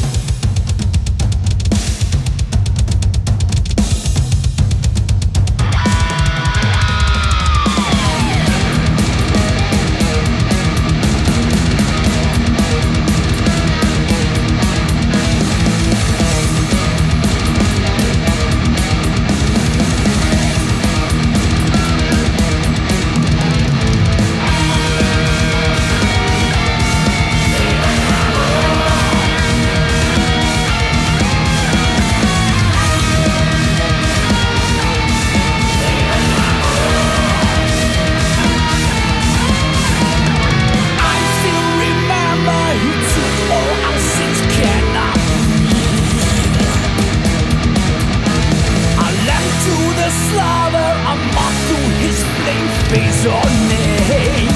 [53.52, 54.51] Face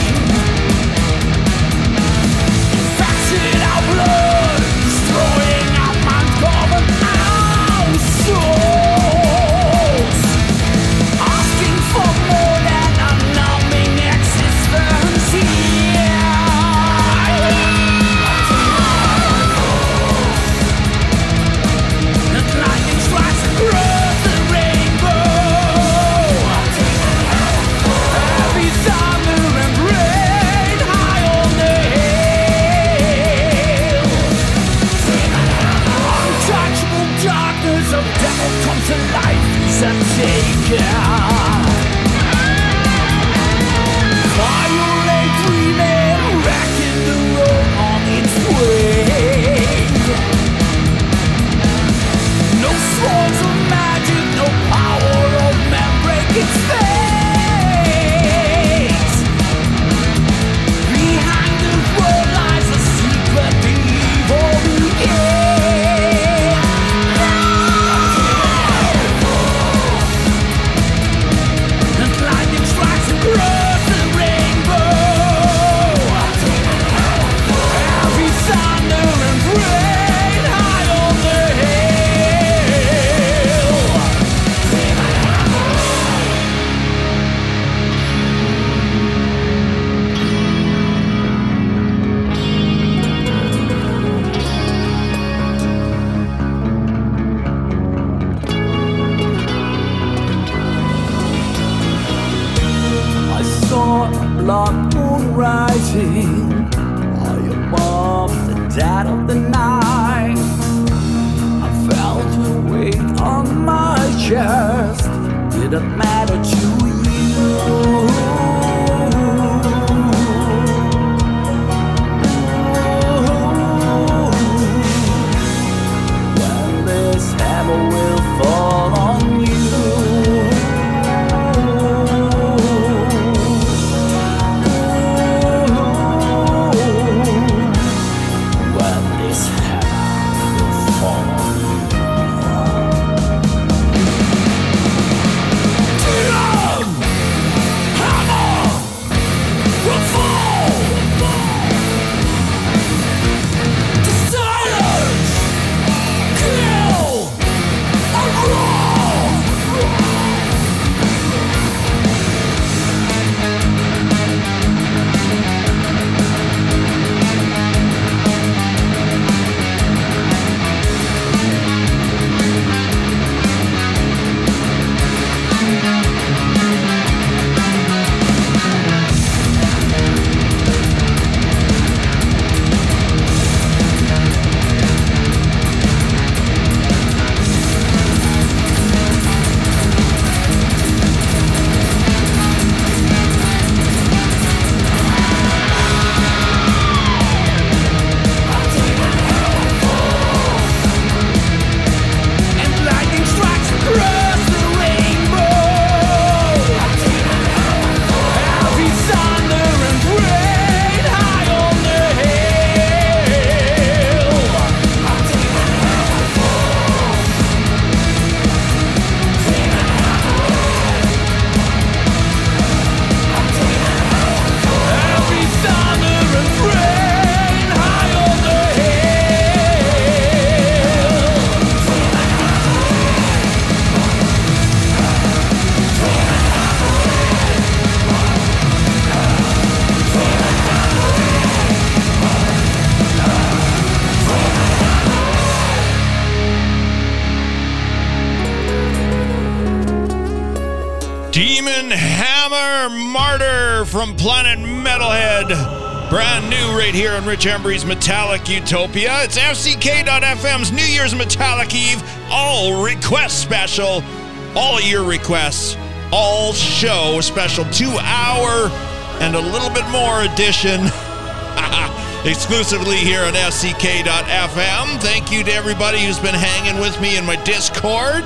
[256.10, 259.24] Brand new right here on Rich Embry's Metallic Utopia.
[259.24, 264.04] It's FCK.FM's New Year's Metallic Eve, all request special.
[264.56, 265.76] All your requests,
[266.12, 268.70] all show special two hour
[269.20, 270.82] and a little bit more edition.
[272.26, 275.02] Exclusively here on FCK.FM.
[275.02, 278.24] Thank you to everybody who's been hanging with me in my Discord.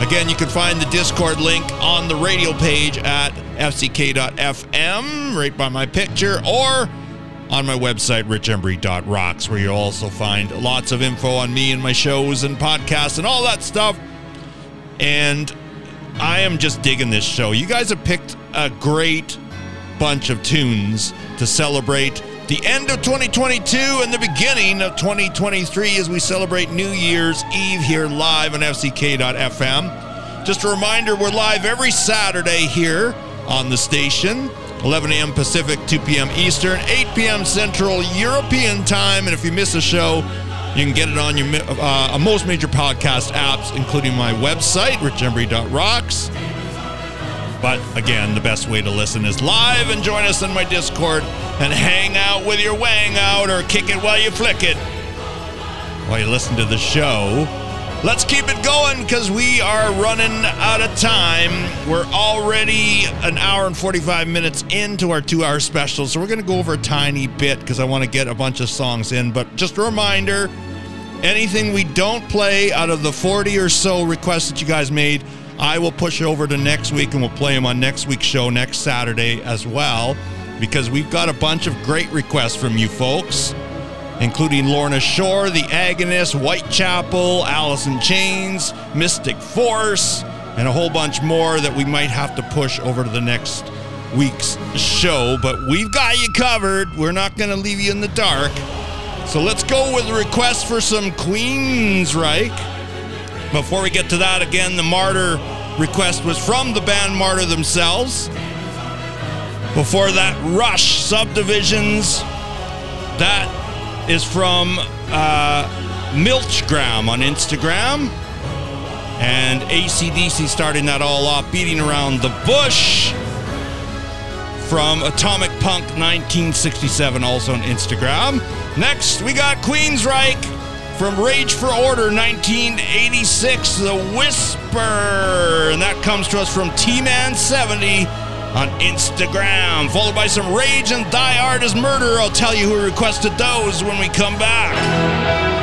[0.00, 5.68] Again, you can find the Discord link on the radio page at fck.fm, right by
[5.70, 6.88] my picture, or
[7.48, 11.92] on my website, richembry.rocks, where you'll also find lots of info on me and my
[11.92, 13.98] shows and podcasts and all that stuff.
[15.00, 15.52] And
[16.20, 17.52] I am just digging this show.
[17.52, 19.38] You guys have picked a great
[19.98, 26.08] bunch of tunes to celebrate the end of 2022 and the beginning of 2023 as
[26.08, 30.44] we celebrate New Year's Eve here live on FCK.FM.
[30.44, 33.16] Just a reminder, we're live every Saturday here
[33.48, 34.48] on the station,
[34.84, 35.32] 11 a.m.
[35.32, 36.28] Pacific, 2 p.m.
[36.36, 37.44] Eastern, 8 p.m.
[37.44, 39.26] Central European time.
[39.26, 40.18] And if you miss a show,
[40.76, 41.48] you can get it on your
[41.80, 46.30] uh, most major podcast apps, including my website, richembry.rocks.
[47.62, 51.22] But again, the best way to listen is live and join us in my Discord
[51.22, 54.76] and hang out with your wang out or kick it while you flick it
[56.08, 57.46] while you listen to the show.
[58.04, 61.50] Let's keep it going because we are running out of time.
[61.90, 66.40] We're already an hour and 45 minutes into our two hour special, so we're going
[66.40, 69.10] to go over a tiny bit because I want to get a bunch of songs
[69.10, 69.32] in.
[69.32, 70.48] But just a reminder
[71.22, 75.24] anything we don't play out of the 40 or so requests that you guys made,
[75.58, 78.50] I will push over to next week and we'll play them on next week's show
[78.50, 80.16] next Saturday as well
[80.60, 83.54] because we've got a bunch of great requests from you folks,
[84.20, 87.46] including Lorna Shore, The Agonist, Whitechapel,
[87.86, 90.22] in Chains, Mystic Force,
[90.56, 93.70] and a whole bunch more that we might have to push over to the next
[94.16, 95.36] week's show.
[95.40, 96.94] But we've got you covered.
[96.96, 98.52] We're not going to leave you in the dark.
[99.26, 102.75] So let's go with a request for some Queens, Queensryche.
[103.52, 105.38] Before we get to that, again, the Martyr
[105.78, 108.28] request was from the band Martyr themselves.
[109.74, 112.20] Before that, Rush Subdivisions.
[113.18, 114.76] That is from
[115.08, 115.68] uh,
[116.12, 118.08] Milchgram on Instagram.
[119.18, 123.12] And ACDC starting that all off, beating around the bush
[124.68, 128.38] from Atomic Punk 1967, also on Instagram.
[128.76, 130.55] Next, we got Queensryche
[130.98, 134.78] from Rage for Order 1986, The Whisper.
[135.72, 138.06] And that comes to us from T Man 70
[138.56, 142.18] on Instagram, followed by some Rage and Die Hard as Murder.
[142.18, 145.55] I'll tell you who requested those when we come back.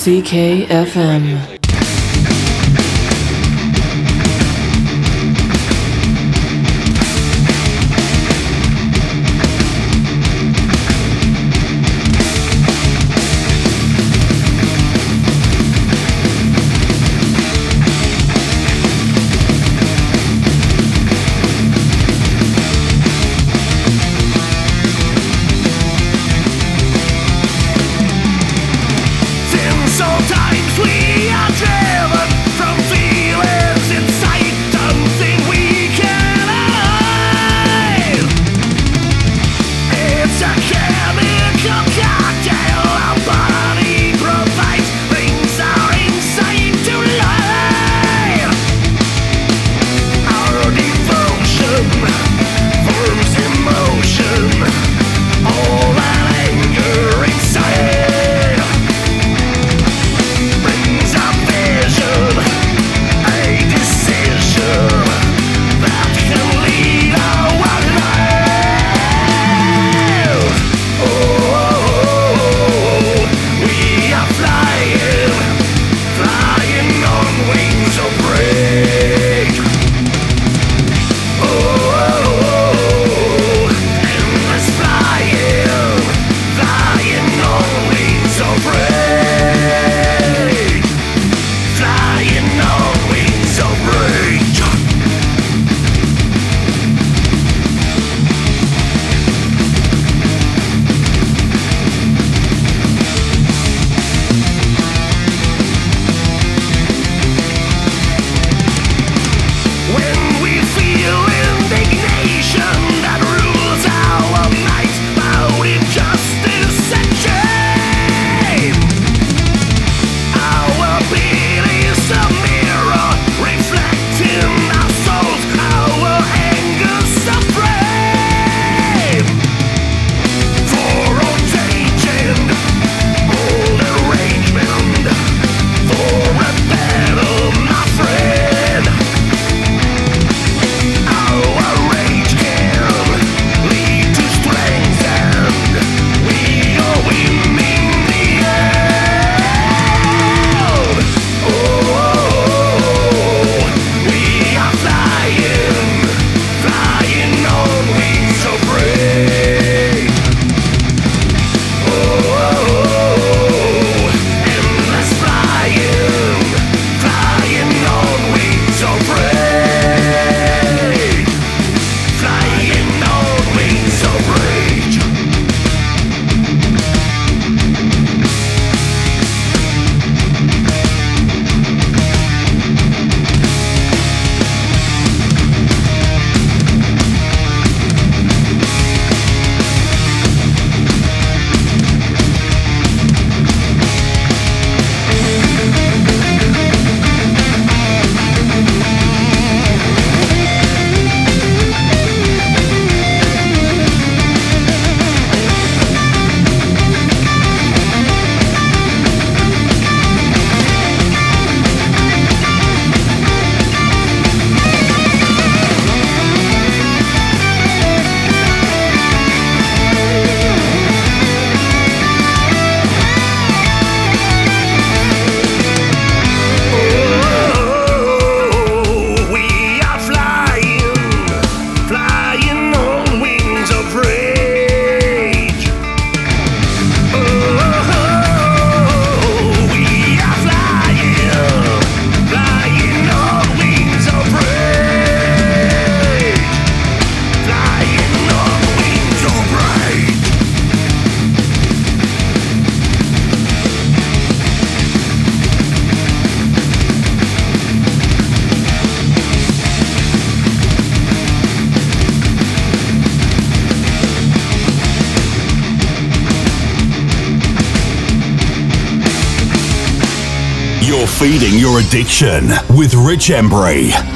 [0.00, 0.64] FCK
[271.80, 274.09] addiction with Rich Embry.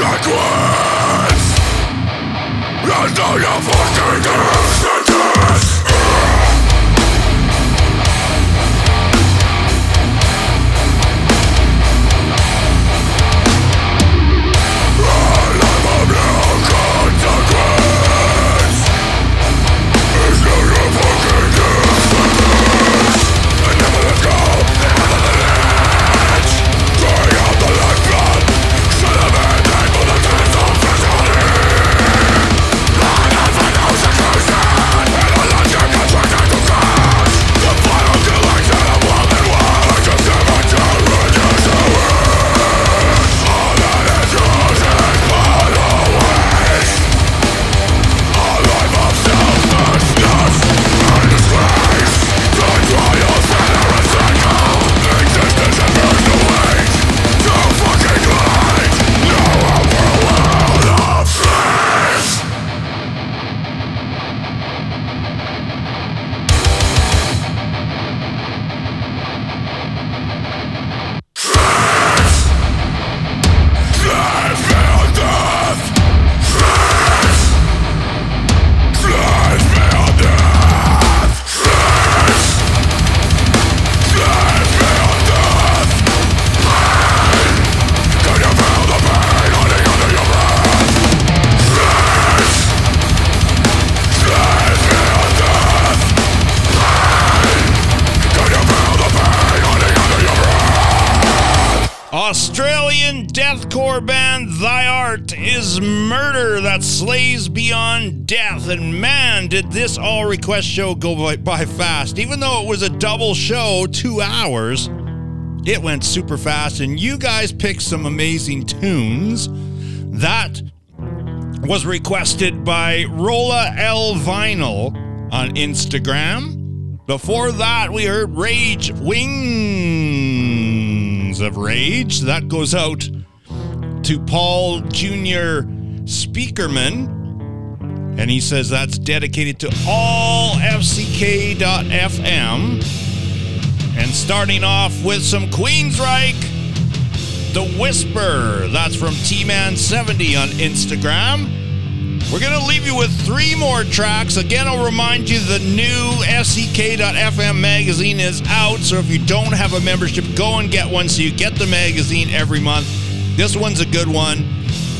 [0.00, 1.58] consequence
[2.84, 4.87] There's no fucking
[108.70, 112.18] And man, did this all request show go by, by fast.
[112.18, 114.90] Even though it was a double show, two hours,
[115.64, 116.80] it went super fast.
[116.80, 119.48] And you guys picked some amazing tunes.
[120.20, 120.60] That
[121.62, 124.94] was requested by Rolla L Vinyl
[125.32, 127.06] on Instagram.
[127.06, 129.18] Before that, we heard Rage Wings
[131.40, 132.20] of Rage.
[132.20, 133.08] That goes out
[134.02, 135.62] to Paul Jr.
[136.04, 137.17] Speakerman.
[138.18, 141.60] And he says that's dedicated to all FCK.FM.
[143.96, 146.42] And starting off with some Queensryche,
[147.54, 148.66] The Whisper.
[148.68, 151.54] That's from T Man 70 on Instagram.
[152.32, 154.36] We're going to leave you with three more tracks.
[154.36, 158.80] Again, I'll remind you the new FCK.FM magazine is out.
[158.80, 161.66] So if you don't have a membership, go and get one so you get the
[161.66, 162.86] magazine every month.
[163.36, 164.57] This one's a good one.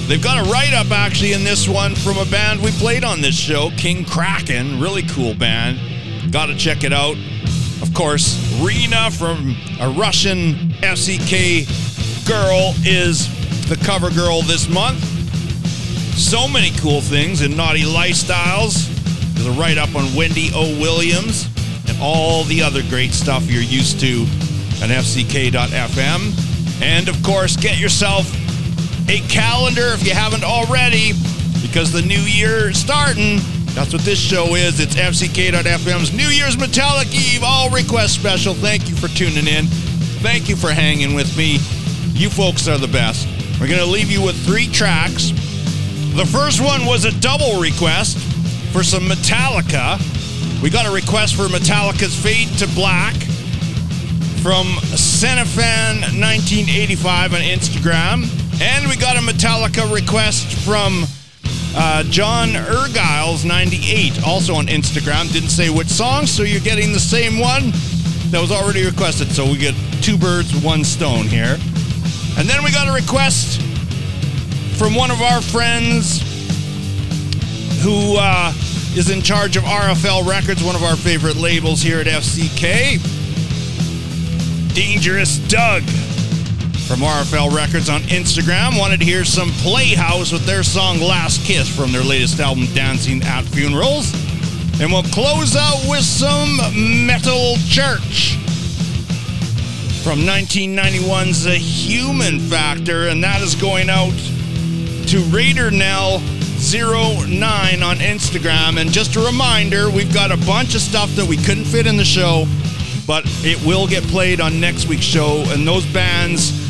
[0.09, 3.20] They've got a write up actually in this one from a band we played on
[3.20, 4.80] this show, King Kraken.
[4.80, 5.78] Really cool band.
[6.32, 7.18] Got to check it out.
[7.82, 13.28] Of course, Rena from a Russian FCK girl is
[13.68, 15.05] the cover girl this month.
[16.16, 18.89] So many cool things in Naughty Lifestyles.
[19.35, 20.80] There's a write up on Wendy O.
[20.80, 21.51] Williams
[21.86, 24.22] and all the other great stuff you're used to
[24.82, 26.82] at FCK.FM.
[26.82, 28.26] And of course, get yourself
[29.09, 31.12] a calendar if you haven't already,
[31.62, 33.40] because the new year is starting.
[33.72, 34.80] That's what this show is.
[34.80, 38.55] It's FCK.FM's New Year's Metallic Eve all request special.
[38.55, 39.66] Thank you for tuning in.
[40.20, 41.59] Thank you for hanging with me.
[42.12, 43.26] You folks are the best.
[43.60, 45.30] We're going to leave you with three tracks.
[46.14, 48.18] The first one was a double request
[48.72, 49.98] for some Metallica.
[50.62, 53.14] We got a request for Metallica's Fade to Black
[54.43, 58.38] from Cinefan1985 on Instagram.
[58.60, 61.05] And we got a Metallica request from
[61.76, 65.32] uh, John Ergiles 98, also on Instagram.
[65.32, 67.70] Didn't say which song, so you're getting the same one
[68.30, 69.28] that was already requested.
[69.30, 71.56] So we get two birds, one stone here.
[72.36, 73.62] And then we got a request
[74.76, 76.20] from one of our friends
[77.82, 78.52] who uh,
[78.97, 82.98] is in charge of RFL Records, one of our favorite labels here at FCK.
[84.74, 85.85] Dangerous Doug
[86.89, 91.69] from RFL Records on Instagram wanted to hear some Playhouse with their song Last Kiss
[91.69, 94.10] from their latest album, Dancing at Funerals.
[94.81, 96.56] And we'll close out with some
[97.06, 98.36] Metal Church
[100.02, 104.16] from 1991's The Human Factor, and that is going out
[105.09, 108.81] to Raider Nell 09 on Instagram.
[108.81, 111.98] And just a reminder, we've got a bunch of stuff that we couldn't fit in
[111.98, 112.47] the show,
[113.06, 115.44] but it will get played on next week's show.
[115.48, 116.68] And those bands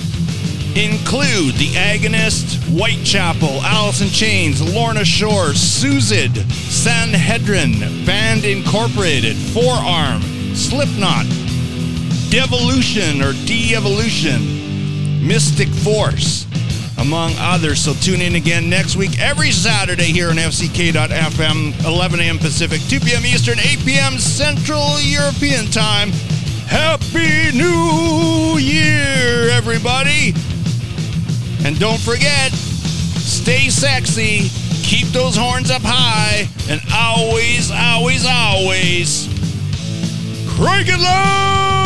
[0.78, 10.22] include The Agonist, Whitechapel, Alice in Chains, Lorna Shore, Suzid, Sanhedrin, Band Incorporated, Forearm,
[10.54, 11.26] Slipknot,
[12.30, 16.46] Devolution or De-Evolution, Mystic Force,
[16.98, 17.80] among others.
[17.80, 22.38] So tune in again next week, every Saturday here on FCK.FM, 11 a.m.
[22.38, 23.26] Pacific, 2 p.m.
[23.26, 24.18] Eastern, 8 p.m.
[24.18, 26.10] Central European Time.
[26.68, 30.34] Happy New Year, everybody!
[31.64, 34.50] And don't forget, stay sexy,
[34.82, 39.28] keep those horns up high, and always, always, always
[40.58, 41.77] crank it low!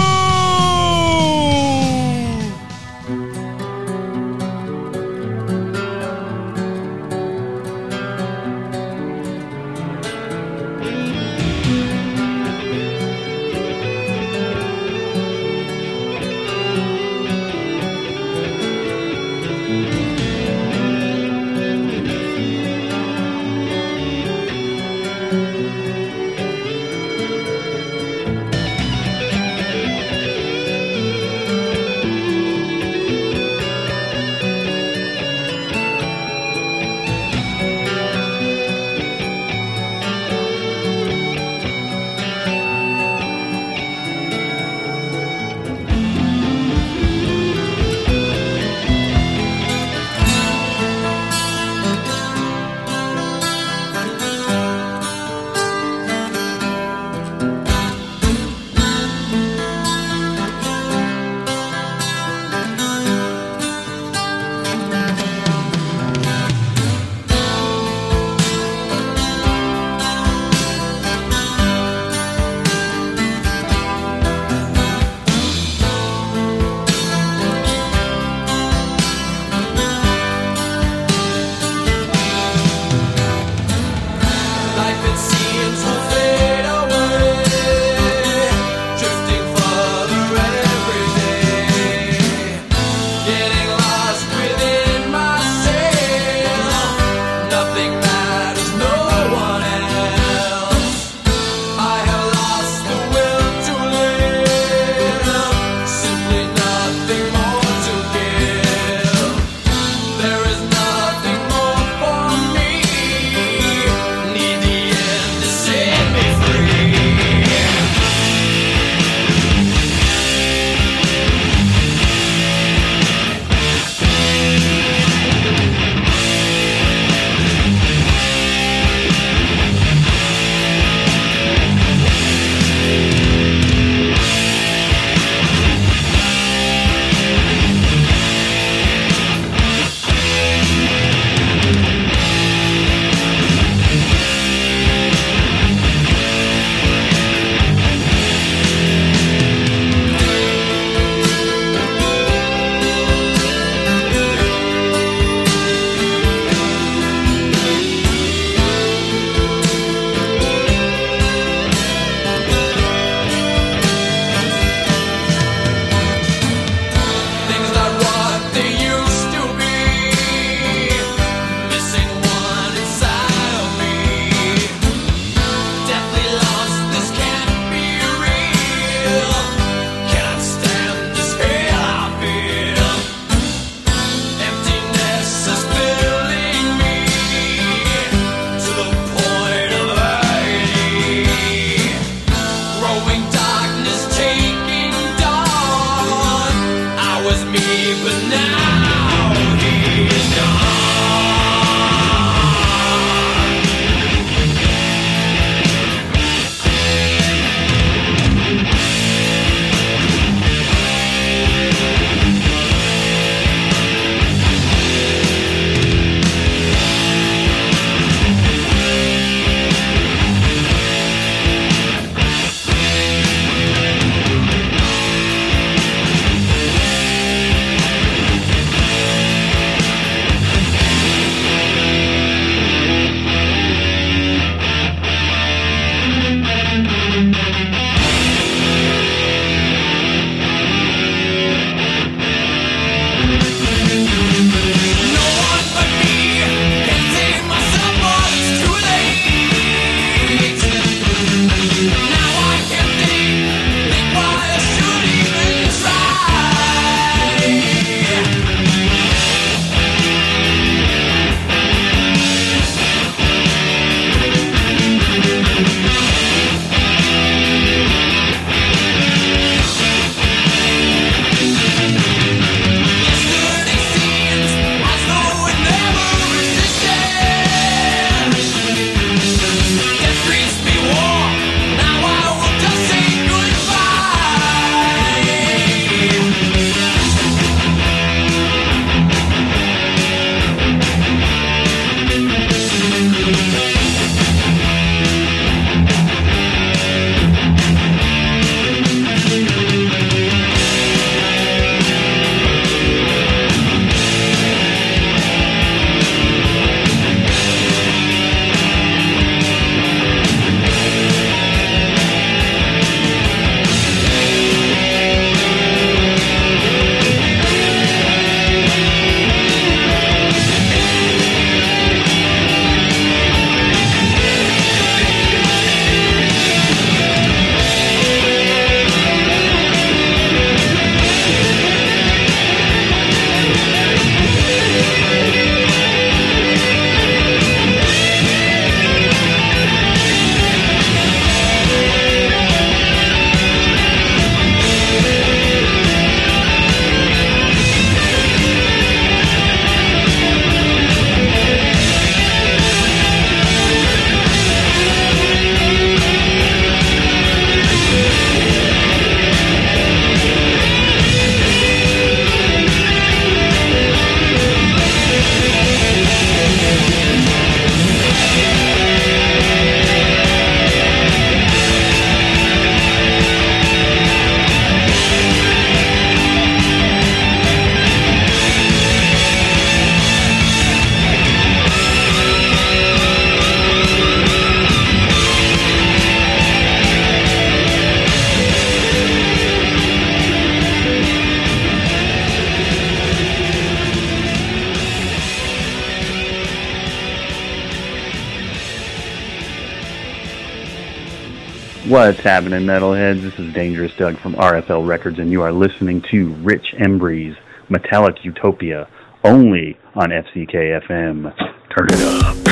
[402.02, 403.22] What's happening, metalheads?
[403.22, 407.36] This is Dangerous Doug from RFL Records, and you are listening to Rich Embry's
[407.68, 408.88] Metallic Utopia
[409.22, 411.32] only on FCK.FM.
[411.70, 412.51] Turn it up.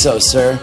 [0.00, 0.58] so, sir.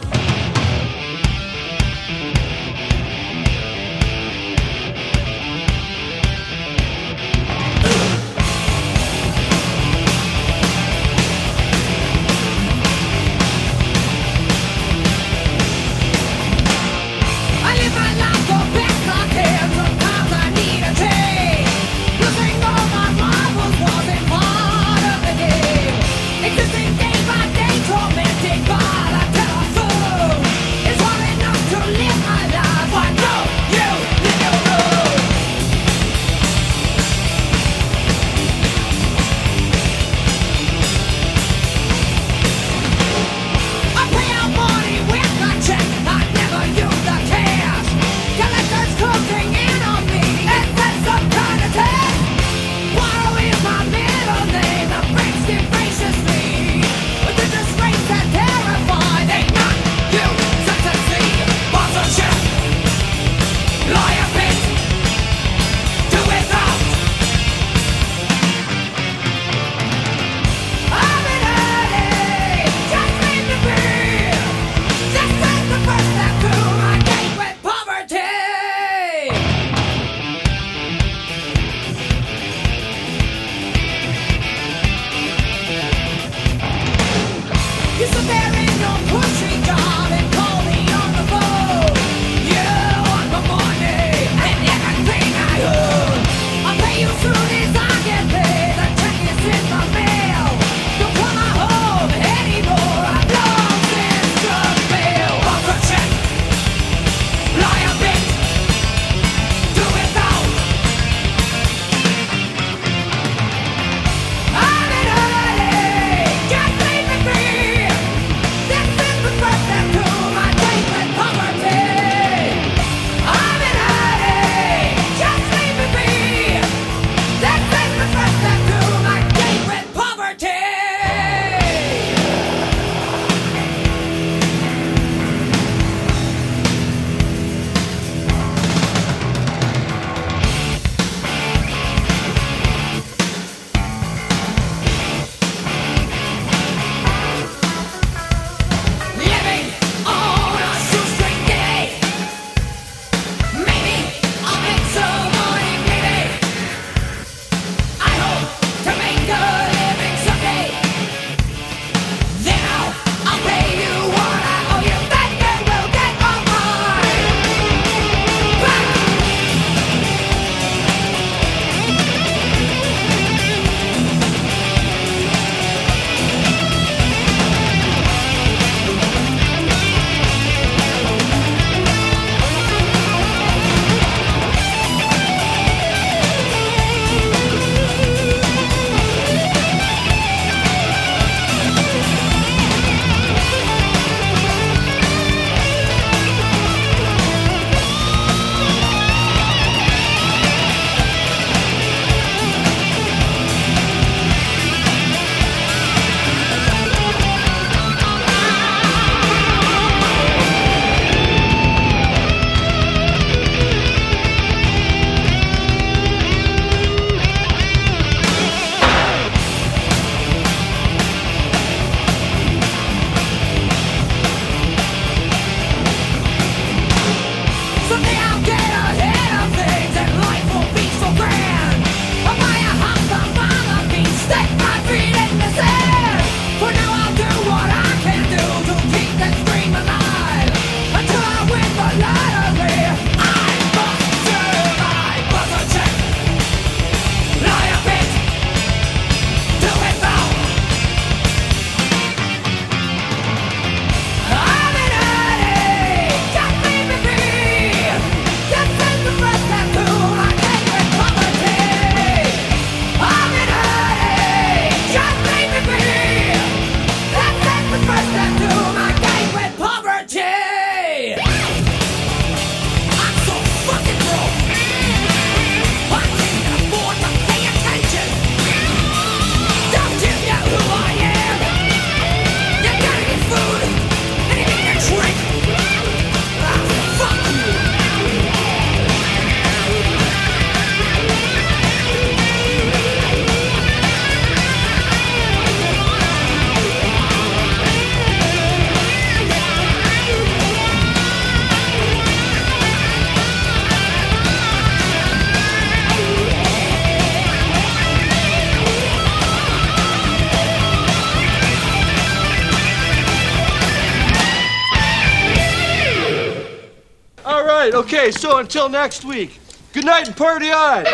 [318.11, 319.39] So until next week,
[319.73, 320.85] good night and party on!